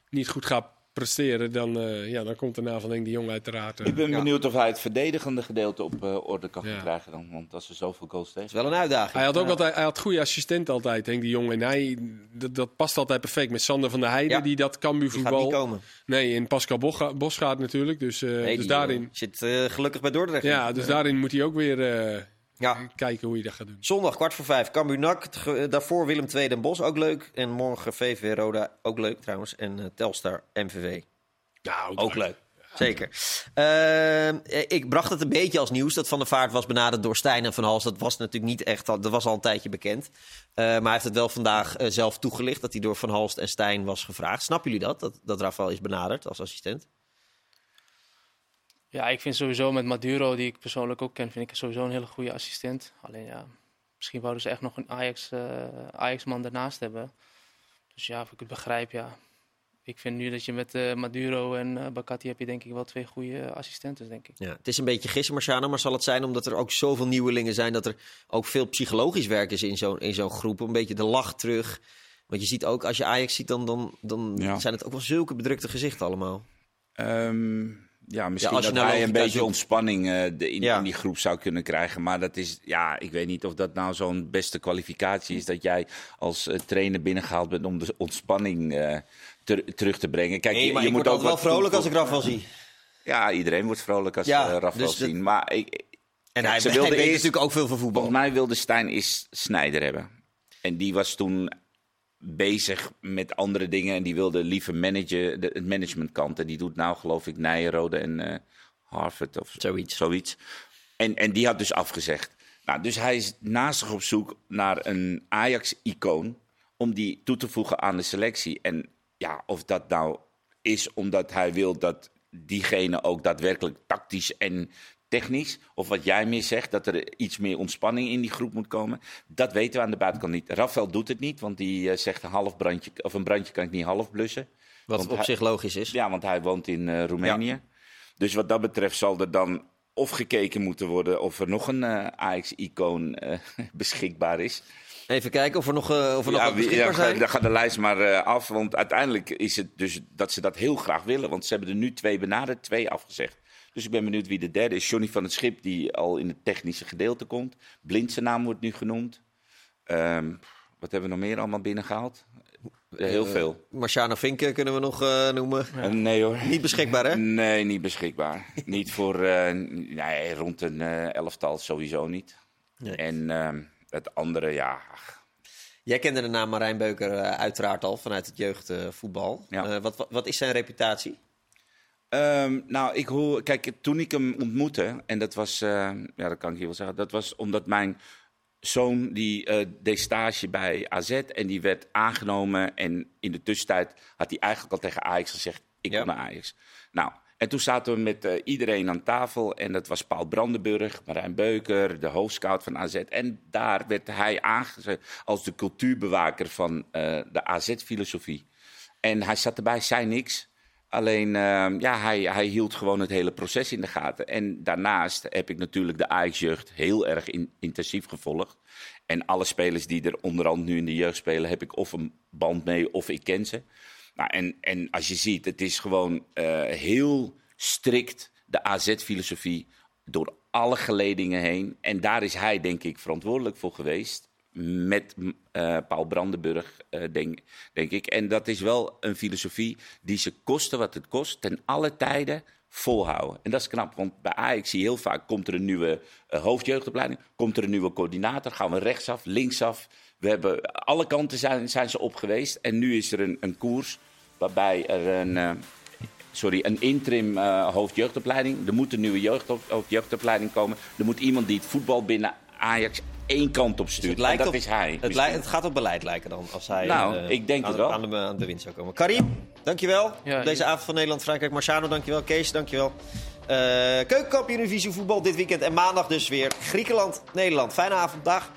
niet 0.09 0.27
goed 0.27 0.45
gaat 0.45 0.65
presteren, 0.93 1.51
dan, 1.51 1.79
eh, 1.79 2.09
ja, 2.11 2.23
dan 2.23 2.35
komt 2.35 2.55
daarna 2.55 2.79
van 2.79 2.89
Henk 2.91 3.05
de 3.05 3.11
Jong 3.11 3.29
uiteraard. 3.29 3.79
eh, 3.79 3.85
Ik 3.87 3.95
ben 3.95 4.09
Ja. 4.09 4.17
benieuwd 4.17 4.45
of 4.45 4.53
hij 4.53 4.67
het 4.67 4.79
verdedigende 4.79 5.41
gedeelte 5.41 5.83
op 5.83 6.03
eh, 6.03 6.27
orde 6.29 6.47
kan 6.49 6.67
Ja. 6.67 6.79
krijgen. 6.79 7.11
Dan, 7.11 7.27
want 7.31 7.53
als 7.53 7.69
er 7.69 7.75
zoveel 7.75 8.07
goals 8.07 8.27
tegen. 8.33 8.41
Dat 8.41 8.49
is 8.57 8.61
wel 8.63 8.71
een 8.71 8.77
uitdaging. 8.79 9.13
Hij 9.13 9.23
had 9.25 9.37
ook 9.37 9.47
altijd, 9.49 9.73
hij 9.73 9.83
had 9.83 9.99
goede 9.99 10.19
assistent 10.19 10.69
altijd, 10.69 11.05
Henk 11.05 11.21
de 11.21 11.29
Jong. 11.29 11.51
En 11.51 11.61
hij, 11.61 11.97
dat, 12.33 12.55
dat 12.55 12.75
past 12.75 12.97
altijd 12.97 13.21
perfect 13.21 13.51
met 13.51 13.61
Sander 13.61 13.89
van 13.89 13.99
der 13.99 14.09
Heijden, 14.09 14.37
Ja. 14.37 14.43
die 14.43 14.55
dat 14.55 14.77
Cambuur 14.77 15.09
Die 15.09 15.17
niet 15.17 15.27
voetbal... 15.27 15.49
komen. 15.49 15.81
Nee, 16.05 16.35
en 16.35 16.47
Pascal 16.47 16.77
Bosga- 16.77 17.13
Bosgaard 17.13 17.59
natuurlijk. 17.59 17.99
Dus, 17.99 18.21
eh, 18.21 18.29
Nee, 18.29 18.45
dus 18.45 18.57
die, 18.57 18.67
daarin, 18.67 19.09
zit 19.11 19.37
gelukkig 19.67 20.01
bij 20.01 20.11
Dordrecht. 20.11 20.43
ja, 20.43 20.71
dus 20.71 20.85
daarin 20.85 21.17
moet 21.17 21.31
hij 21.31 21.43
ook 21.43 21.55
weer 21.55 21.79
eh, 22.13 22.21
Ja. 22.59 22.87
kijken 22.95 23.27
hoe 23.27 23.37
je 23.37 23.43
dat 23.43 23.53
gaat 23.53 23.67
doen. 23.67 23.77
Zondag 23.79 24.15
kwart 24.15 24.33
voor 24.33 24.45
vijf, 24.45 24.71
Cambuur 24.71 24.99
NAC. 24.99 25.27
Ge- 25.35 25.67
Daarvoor 25.69 26.05
Willem 26.05 26.25
II 26.35 26.47
Den 26.47 26.61
Bosch, 26.61 26.81
ook 26.81 26.97
leuk. 26.97 27.31
En 27.33 27.49
morgen 27.49 27.93
VV 27.93 28.33
Roda, 28.35 28.71
ook 28.81 28.99
leuk 28.99 29.21
trouwens. 29.21 29.55
En 29.55 29.79
eh, 29.79 29.85
Telstar 29.95 30.43
MVV, 30.53 31.01
Ja, 31.61 31.91
ook 31.95 32.15
leuk. 32.15 32.35
Zeker. 32.75 33.09
Eh, 33.53 34.29
ik 34.67 34.89
bracht 34.89 35.09
het 35.09 35.21
een 35.21 35.29
beetje 35.29 35.59
als 35.59 35.71
nieuws 35.71 35.93
dat 35.93 36.07
Van 36.07 36.17
der 36.19 36.27
Vaart 36.27 36.51
was 36.51 36.65
benaderd 36.65 37.03
door 37.03 37.15
Stijn 37.15 37.45
en 37.45 37.53
Van 37.53 37.63
Hals. 37.63 37.83
Dat 37.83 37.97
was 37.99 38.17
natuurlijk 38.17 38.51
niet 38.51 38.63
echt, 38.63 38.85
dat 38.85 39.07
was 39.09 39.25
al 39.25 39.33
een 39.33 39.39
tijdje 39.39 39.69
bekend. 39.69 40.09
Eh, 40.53 40.65
maar 40.65 40.81
hij 40.81 40.91
heeft 40.91 41.03
het 41.03 41.13
wel 41.13 41.29
vandaag 41.29 41.75
eh, 41.75 41.87
zelf 41.89 42.19
toegelicht 42.19 42.61
dat 42.61 42.71
hij 42.71 42.81
door 42.81 42.95
Van 42.95 43.09
Halst 43.09 43.37
en 43.37 43.47
Stijn 43.49 43.83
was 43.85 44.03
gevraagd. 44.03 44.43
Snappen 44.43 44.71
jullie 44.71 44.87
dat? 44.87 44.99
Dat, 44.99 45.19
dat 45.23 45.41
Rafael 45.41 45.69
is 45.69 45.81
benaderd 45.81 46.27
als 46.27 46.41
assistent? 46.41 46.87
Ja, 48.89 49.09
ik 49.09 49.21
vind 49.21 49.35
sowieso 49.35 49.71
met 49.71 49.85
Maduro, 49.85 50.35
die 50.35 50.47
ik 50.47 50.59
persoonlijk 50.59 51.01
ook 51.01 51.13
ken, 51.13 51.31
vind 51.31 51.49
ik 51.49 51.55
sowieso 51.55 51.85
een 51.85 51.91
hele 51.91 52.05
goede 52.05 52.33
assistent. 52.33 52.93
Alleen 53.01 53.25
ja, 53.25 53.45
misschien 53.97 54.21
wouden 54.21 54.41
ze 54.41 54.49
echt 54.49 54.61
nog 54.61 54.77
een 54.77 54.89
Ajax, 54.89 55.31
eh, 55.31 55.87
Ajax-man 55.91 56.41
daarnaast 56.41 56.79
hebben. 56.79 57.11
Dus 57.95 58.07
ja, 58.07 58.21
of 58.21 58.31
ik 58.31 58.39
het 58.39 58.47
begrijp, 58.47 58.91
ja. 58.91 59.17
Ik 59.83 59.99
vind 59.99 60.17
nu 60.17 60.29
dat 60.29 60.45
je 60.45 60.53
met 60.53 60.75
eh, 60.75 60.93
Maduro 60.93 61.53
en 61.55 61.77
eh 61.77 61.87
Bakati 61.91 62.27
heb 62.27 62.39
je 62.39 62.45
denk 62.45 62.63
ik 62.63 62.71
wel 62.71 62.83
twee 62.83 63.05
goede 63.05 63.53
assistenten, 63.53 64.09
denk 64.09 64.27
ik. 64.27 64.35
Ja, 64.37 64.49
het 64.57 64.67
is 64.67 64.77
een 64.77 64.85
beetje 64.85 65.09
gissen, 65.09 65.33
Marciano, 65.33 65.69
maar 65.69 65.79
zal 65.79 65.93
het 65.93 66.03
zijn 66.03 66.23
omdat 66.23 66.45
er 66.45 66.55
ook 66.55 66.71
zoveel 66.71 67.07
nieuwelingen 67.07 67.53
zijn... 67.53 67.73
dat 67.73 67.85
er 67.85 67.95
ook 68.27 68.45
veel 68.45 68.65
psychologisch 68.67 69.27
werk 69.27 69.51
is 69.51 69.63
in 69.63 69.77
zo'n 69.77 69.99
in 69.99 70.13
zo'n 70.13 70.29
groep? 70.29 70.59
Een 70.59 70.71
beetje 70.71 70.93
de 70.95 71.03
lach 71.03 71.35
terug. 71.35 71.79
Want 72.27 72.41
je 72.41 72.47
ziet 72.47 72.65
ook, 72.65 72.83
als 72.83 72.97
je 72.97 73.05
Ajax 73.05 73.35
ziet, 73.35 73.47
dan, 73.47 73.65
dan, 73.65 73.97
dan 74.01 74.33
Ja. 74.37 74.59
zijn 74.59 74.73
het 74.73 74.85
ook 74.85 74.91
wel 74.91 75.01
zulke 75.01 75.35
bedrukte 75.35 75.67
gezichten 75.67 76.05
allemaal. 76.05 76.45
Ehm, 76.93 77.67
ja, 78.11 78.29
misschien 78.29 78.61
dat 78.61 78.73
nou 78.73 78.87
hij 78.87 79.03
een 79.03 79.11
beetje 79.11 79.43
ontspanning 79.43 80.09
eh, 80.09 80.23
de, 80.33 80.51
in, 80.51 80.61
Ja. 80.61 80.77
in 80.77 80.83
die 80.83 80.93
groep 80.93 81.17
zou 81.17 81.37
kunnen 81.37 81.63
krijgen. 81.63 82.03
Maar 82.03 82.19
dat 82.19 82.37
is, 82.37 82.59
ja, 82.63 82.99
ik 82.99 83.11
weet 83.11 83.27
niet 83.27 83.45
of 83.45 83.53
dat 83.53 83.73
nou 83.73 83.93
zo'n 83.93 84.29
beste 84.29 84.59
kwalificatie 84.59 85.37
is. 85.37 85.45
Dat 85.45 85.61
jij 85.61 85.87
als 86.17 86.47
eh, 86.47 86.59
trainer 86.59 87.01
binnengehaald 87.01 87.49
bent 87.49 87.65
om 87.65 87.77
de 87.79 87.95
ontspanning 87.97 88.73
eh, 88.75 88.97
ter- 89.43 89.75
terug 89.75 89.97
te 89.97 90.07
brengen. 90.07 90.39
Kijk, 90.39 90.55
Nee, 90.55 90.73
je, 90.73 90.79
ik 90.81 90.91
moet 90.91 91.07
ook 91.07 91.21
wel 91.21 91.37
vrolijk 91.37 91.73
als 91.73 91.85
ik. 91.85 91.93
Rafael 91.93 92.21
zie. 92.21 92.47
Ja, 93.03 93.31
iedereen 93.31 93.65
wordt 93.65 93.81
vrolijk 93.81 94.17
als 94.17 94.27
Ja, 94.27 94.41
ja, 94.51 94.59
Rafael 94.59 94.87
dus 94.87 94.97
dat- 94.97 95.07
zien. 95.07 95.23
Maar 95.23 95.53
ik, 95.53 95.83
En 96.31 96.45
hij, 96.45 96.59
ze 96.59 96.67
hij 96.69 96.77
wilden 96.77 96.97
weet 96.97 97.07
eerst- 97.07 97.15
natuurlijk 97.23 97.43
ook 97.43 97.51
veel 97.51 97.67
van 97.67 97.77
voetbal. 97.77 98.01
Volgens 98.01 98.21
mij 98.23 98.33
wilde 98.33 98.55
Stijn 98.55 98.89
is 98.89 99.27
Snijder 99.31 99.83
hebben. 99.83 100.09
En 100.61 100.77
die 100.77 100.93
was 100.93 101.15
toen 101.15 101.51
bezig 102.19 102.91
met 103.01 103.35
andere 103.35 103.67
dingen. 103.67 103.95
En 103.95 104.03
die 104.03 104.15
wilde 104.15 104.43
liever 104.43 104.75
managen, 104.75 105.39
de, 105.39 105.49
het 105.53 105.65
managementkant. 105.65 106.39
En 106.39 106.47
die 106.47 106.57
doet 106.57 106.75
nou 106.75 106.97
geloof 106.97 107.27
ik 107.27 107.37
Nijenrode 107.37 107.97
en 107.97 108.19
eh, 108.19 108.39
Harvard 108.83 109.39
of 109.39 109.55
Zoiets. 109.57 109.95
zoiets. 109.95 110.37
En, 110.95 111.15
en 111.15 111.31
die 111.31 111.45
had 111.45 111.57
dus 111.57 111.73
afgezegd. 111.73 112.35
Nou, 112.65 112.81
dus 112.81 112.95
hij 112.95 113.15
is 113.15 113.33
naast 113.39 113.79
zich 113.79 113.91
op 113.91 114.01
zoek 114.01 114.35
naar 114.47 114.85
een 114.85 115.25
Ajax-icoon. 115.29 116.37
Om 116.77 116.93
die 116.93 117.21
toe 117.23 117.37
te 117.37 117.47
voegen 117.47 117.81
aan 117.81 117.97
de 117.97 118.03
selectie. 118.03 118.59
En 118.61 118.89
ja, 119.17 119.43
of 119.45 119.63
dat 119.63 119.89
nou 119.89 120.17
is 120.61 120.93
omdat 120.93 121.33
hij 121.33 121.53
wil 121.53 121.79
dat 121.79 122.11
diegene 122.29 123.03
ook 123.03 123.23
daadwerkelijk 123.23 123.77
tactisch 123.87 124.37
en 124.37 124.71
technisch, 125.09 125.59
of 125.73 125.87
wat 125.87 126.03
jij 126.03 126.25
meer 126.25 126.43
zegt, 126.43 126.71
dat 126.71 126.87
er 126.87 127.17
iets 127.17 127.37
meer 127.37 127.57
ontspanning 127.57 128.09
in 128.09 128.21
die 128.21 128.31
groep 128.31 128.53
moet 128.53 128.67
komen, 128.67 128.99
dat 129.27 129.53
weten 129.53 129.79
we 129.79 129.85
aan 129.85 129.91
de 129.91 129.97
buitenkant 129.97 130.33
niet. 130.33 130.49
Rafael 130.49 130.87
doet 130.91 131.07
het 131.07 131.19
niet, 131.19 131.39
want 131.39 131.57
die 131.57 131.91
eh, 131.91 131.97
zegt 131.97 132.23
een 132.23 132.29
half 132.29 132.57
brandje, 132.57 132.91
of 133.01 133.13
een 133.13 133.23
brandje 133.23 133.53
kan 133.53 133.63
ik 133.63 133.71
niet 133.71 133.83
half 133.85 134.11
blussen. 134.11 134.47
Wat 134.85 134.97
Want 134.97 135.09
op 135.09 135.15
hij- 135.15 135.25
zich 135.25 135.39
logisch 135.39 135.75
is. 135.75 135.91
Ja, 135.91 136.09
want 136.09 136.23
hij 136.23 136.41
woont 136.41 136.67
in 136.67 136.89
eh, 136.89 137.05
Roemenië. 137.05 137.61
Dus 138.17 138.33
wat 138.33 138.49
dat 138.49 138.61
betreft 138.61 138.97
zal 138.97 139.19
er 139.19 139.31
dan 139.31 139.63
of 139.93 140.09
gekeken 140.09 140.61
moeten 140.61 140.87
worden 140.87 141.21
of 141.21 141.39
er 141.39 141.47
nog 141.49 141.67
een 141.67 141.83
eh, 141.83 142.07
Ajax-icoon 142.07 143.17
beschikbaar 143.73 144.39
is. 144.39 144.63
Even 145.07 145.29
kijken 145.31 145.59
of 145.59 145.67
er 145.67 145.73
nog, 145.73 145.91
eh, 145.91 146.15
of 146.17 146.25
er 146.25 146.31
nog 146.31 146.41
Ja, 146.41 146.53
beschikbaar 146.53 146.87
ja, 146.87 146.93
zijn. 146.93 147.19
dan 147.19 147.29
gaat 147.29 147.41
de 147.41 147.49
lijst 147.49 147.77
maar 147.77 148.21
af. 148.23 148.47
Want 148.47 148.75
uiteindelijk 148.75 149.29
is 149.29 149.55
het 149.55 149.67
dus 149.77 149.99
dat 150.09 150.31
ze 150.31 150.41
dat 150.41 150.55
heel 150.55 150.75
graag 150.75 151.03
willen. 151.03 151.29
Want 151.29 151.45
ze 151.45 151.53
hebben 151.53 151.71
er 151.73 151.79
nu 151.79 151.93
twee 151.93 152.19
benaderd, 152.19 152.63
twee 152.63 152.89
afgezegd. 152.89 153.38
Dus 153.73 153.85
ik 153.85 153.91
ben 153.91 154.03
benieuwd 154.03 154.27
wie 154.27 154.39
de 154.39 154.51
derde 154.51 154.75
is. 154.75 154.89
Johnny 154.89 155.07
van 155.07 155.23
het 155.23 155.33
Schip, 155.33 155.61
die 155.61 155.93
al 155.93 156.17
in 156.17 156.27
het 156.27 156.45
technische 156.45 156.85
gedeelte 156.85 157.25
komt. 157.25 157.55
Blind 157.81 158.11
zijn 158.11 158.25
naam 158.25 158.43
wordt 158.43 158.61
nu 158.61 158.71
genoemd. 158.71 159.21
Ehm, 159.83 160.33
wat 160.79 160.91
hebben 160.91 161.09
we 161.09 161.15
nog 161.15 161.25
meer 161.25 161.37
allemaal 161.37 161.61
binnengehaald? 161.61 162.25
Eh, 162.97 163.07
heel 163.07 163.25
veel. 163.25 163.67
Marciano 163.69 164.15
Vinken 164.15 164.53
kunnen 164.53 164.73
we 164.73 164.79
nog 164.79 165.01
eh, 165.01 165.29
noemen. 165.31 165.67
Eh, 165.75 165.89
nee 165.89 166.23
hoor. 166.23 166.37
Niet 166.47 166.61
beschikbaar, 166.61 167.05
hè? 167.05 167.15
Nee, 167.15 167.63
niet 167.63 167.81
beschikbaar. 167.81 168.45
niet 168.65 168.91
voor 168.91 169.23
eh, 169.23 169.53
nee, 169.53 170.33
rond 170.33 170.61
een 170.61 170.81
eh, 170.81 171.13
elftal 171.13 171.57
sowieso 171.57 172.07
niet. 172.07 172.37
Nee. 172.77 172.95
En 172.95 173.29
ehm, 173.29 173.61
het 173.89 174.15
andere, 174.15 174.49
ja. 174.51 174.81
Jij 175.83 175.99
kende 175.99 176.21
de 176.21 176.27
naam 176.27 176.49
Marijn 176.49 176.77
Beuker 176.77 177.11
eh, 177.11 177.31
uiteraard 177.31 177.83
al 177.83 177.97
vanuit 177.97 178.25
het 178.25 178.37
jeugdvoetbal. 178.37 179.45
Ja. 179.49 179.65
Eh, 179.65 179.81
wat, 179.81 179.97
wat, 179.97 180.07
wat 180.09 180.27
is 180.27 180.37
zijn 180.37 180.51
reputatie? 180.51 181.17
Ehm, 182.09 182.61
nou, 182.65 182.95
ik 182.95 183.07
hoor, 183.07 183.43
kijk, 183.43 183.71
toen 183.81 183.99
ik 183.99 184.11
hem 184.11 184.35
ontmoette, 184.39 185.03
en 185.05 185.19
dat 185.19 185.33
was, 185.33 185.61
eh, 185.61 185.91
ja, 186.15 186.29
dat 186.29 186.37
kan 186.37 186.53
ik 186.53 186.59
je 186.59 186.65
wel 186.65 186.73
zeggen, 186.73 186.95
dat 186.95 187.11
was 187.11 187.35
omdat 187.35 187.67
mijn 187.67 187.97
zoon 188.59 189.13
die 189.13 189.45
eh, 189.45 189.65
deed 189.81 189.99
stage 189.99 190.49
bij 190.49 190.85
AZ 190.89 191.11
en 191.11 191.47
die 191.47 191.61
werd 191.61 191.87
aangenomen. 191.91 192.75
En 192.75 193.11
in 193.19 193.31
de 193.31 193.43
tussentijd 193.43 193.93
had 194.17 194.29
hij 194.29 194.39
eigenlijk 194.39 194.73
al 194.73 194.79
tegen 194.79 195.03
Ajax 195.03 195.31
gezegd: 195.31 195.61
ik 195.81 195.91
Ja. 195.91 195.97
wil 195.97 196.15
naar 196.15 196.25
Ajax. 196.25 196.55
Nou, 196.91 197.11
en 197.37 197.49
toen 197.49 197.59
zaten 197.59 197.93
we 197.93 197.99
met 197.99 198.25
eh, 198.25 198.41
iedereen 198.43 198.89
aan 198.89 199.03
tafel 199.03 199.55
en 199.55 199.71
dat 199.71 199.87
was 199.87 200.01
Paul 200.01 200.25
Brandenburg, 200.25 201.01
Marijn 201.05 201.35
Beuker, 201.35 201.99
de 201.99 202.07
hoofdscout 202.07 202.63
van 202.63 202.77
AZ. 202.77 202.95
En 202.95 203.39
daar 203.49 203.87
werd 203.87 204.07
hij 204.07 204.41
aangezet 204.41 205.21
als 205.25 205.43
de 205.43 205.55
cultuurbewaker 205.55 206.47
van 206.47 206.85
de 207.31 207.43
AZ-filosofie. 207.43 208.47
En 208.99 209.23
hij 209.23 209.35
zat 209.35 209.57
erbij, 209.57 209.79
zei 209.79 210.05
niks. 210.05 210.48
Alleen, 210.89 211.35
ehm, 211.35 211.79
ja, 211.79 211.99
hij, 211.99 212.21
hij 212.21 212.45
hield 212.45 212.75
gewoon 212.75 212.99
het 212.99 213.09
hele 213.09 213.31
proces 213.31 213.71
in 213.71 213.81
de 213.81 213.87
gaten. 213.87 214.27
En 214.27 214.63
daarnaast 214.63 215.25
heb 215.29 215.49
ik 215.49 215.57
natuurlijk 215.57 215.97
de 215.97 216.09
Ajax-jeugd 216.09 216.71
heel 216.73 217.07
erg 217.07 217.29
in- 217.29 217.53
intensief 217.59 218.05
gevolgd. 218.05 218.57
En 219.05 219.25
alle 219.25 219.43
spelers 219.43 219.87
die 219.87 220.01
er 220.01 220.17
onderhand 220.21 220.65
nu 220.65 220.77
in 220.77 220.85
de 220.85 220.95
jeugd 220.95 221.17
spelen, 221.17 221.49
heb 221.49 221.61
ik 221.61 221.77
of 221.77 221.91
een 221.91 222.13
band 222.29 222.65
mee 222.65 222.93
of 222.93 223.09
ik 223.09 223.23
ken 223.23 223.45
ze. 223.45 223.63
Nou, 224.13 224.29
en, 224.29 224.57
en 224.61 224.89
als 224.89 225.07
je 225.07 225.15
ziet, 225.15 225.45
het 225.45 225.61
is 225.61 225.79
gewoon 225.79 226.25
eh, 226.33 226.63
heel 226.63 227.35
strikt 227.55 228.31
de 228.45 228.63
AZ-filosofie 228.63 229.67
door 230.05 230.33
alle 230.49 230.75
geledingen 230.75 231.41
heen. 231.41 231.77
En 231.81 231.99
daar 231.99 232.23
is 232.23 232.33
hij, 232.33 232.59
denk 232.59 232.83
ik, 232.83 232.99
verantwoordelijk 232.99 233.57
voor 233.57 233.73
geweest. 233.73 234.28
Met 234.51 235.15
eh, 235.51 235.77
Paul 235.87 236.05
Brandenburg, 236.05 236.81
eh, 236.89 237.03
denk, 237.11 237.39
denk 237.73 237.91
ik. 237.91 238.07
En 238.07 238.27
dat 238.27 238.47
is 238.47 238.59
wel 238.59 238.97
een 238.99 239.15
filosofie 239.15 239.77
die 240.01 240.17
ze 240.17 240.33
kosten 240.43 240.79
wat 240.79 240.93
het 240.93 241.07
kost, 241.07 241.41
ten 241.41 241.59
alle 241.65 241.97
tijden 241.97 242.43
volhouden. 242.69 243.39
En 243.43 243.51
dat 243.51 243.61
is 243.61 243.67
knap, 243.67 243.95
want 243.95 244.21
bij 244.21 244.33
Ajax 244.33 244.69
zie 244.69 244.81
heel 244.81 244.97
vaak... 244.97 245.27
komt 245.27 245.47
er 245.47 245.53
een 245.53 245.65
nieuwe 245.65 246.01
eh, 246.27 246.41
hoofdjeugdopleiding, 246.41 247.19
komt 247.35 247.57
er 247.57 247.63
een 247.63 247.69
nieuwe 247.69 247.93
coördinator... 247.93 248.51
gaan 248.51 248.71
we 248.71 248.79
rechtsaf, 248.79 249.25
linksaf. 249.25 249.87
We 250.17 250.29
hebben, 250.29 250.61
alle 250.61 251.07
kanten 251.07 251.37
zijn, 251.37 251.69
zijn 251.69 251.89
ze 251.89 251.99
op 251.99 252.15
geweest. 252.15 252.55
En 252.55 252.79
nu 252.79 252.95
is 252.95 253.11
er 253.11 253.19
een, 253.19 253.37
een 253.39 253.57
koers 253.57 253.99
waarbij 254.37 254.85
er 254.87 255.07
een... 255.07 255.59
sorry, 256.31 256.59
een 256.63 256.81
interim 256.81 257.37
hoofdjeugdopleiding. 257.63 258.67
Er 258.67 258.73
moet 258.73 258.93
een 258.93 258.99
nieuwe 258.99 259.21
jeugd, 259.21 259.47
hoofdjeugdopleiding 259.67 260.51
komen. 260.51 260.77
Er 260.97 261.05
moet 261.05 261.19
iemand 261.19 261.47
die 261.47 261.57
het 261.57 261.65
voetbal 261.65 262.03
binnen 262.05 262.33
Ajax 262.59 263.01
één 263.25 263.51
kant 263.51 263.79
op 263.79 263.89
stuurt. 263.89 264.19
en 264.19 264.37
dat 264.37 264.47
op, 264.47 264.53
is 264.53 264.65
hij. 264.65 264.97
Het, 265.01 265.17
het 265.17 265.47
gaat 265.47 265.65
op 265.65 265.73
beleid 265.73 266.03
lijken 266.03 266.29
dan, 266.29 266.47
als 266.51 266.67
hij 266.67 266.85
Nou, 266.85 267.17
eh, 267.17 267.29
ik 267.29 267.47
denk 267.47 267.63
aan, 267.63 267.69
het 267.69 267.79
wel. 267.79 267.93
Aan, 267.93 268.09
de, 268.09 268.15
aan 268.15 268.37
de 268.37 268.45
wind 268.45 268.61
zou 268.61 268.75
komen. 268.75 268.93
Karim, 268.93 269.47
dankjewel. 269.63 270.11
Ja, 270.23 270.43
deze 270.43 270.61
ja. 270.61 270.67
avond 270.67 270.83
van 270.83 270.93
Nederland-Frankrijk. 270.93 271.51
Marciano, 271.51 271.87
dankjewel. 271.87 272.21
Kees, 272.21 272.51
dankjewel. 272.51 272.93
Uh, 273.41 273.55
keukenkampioen 274.07 274.61
divisie 274.61 274.91
voetbal 274.91 275.21
dit 275.21 275.35
weekend. 275.35 275.61
En 275.61 275.73
maandag 275.73 276.07
dus 276.07 276.27
weer 276.27 276.51
Griekenland, 276.61 277.21
Nederland. 277.33 277.73
Fijne 277.73 277.95
avond, 277.95 278.25
dag. 278.25 278.51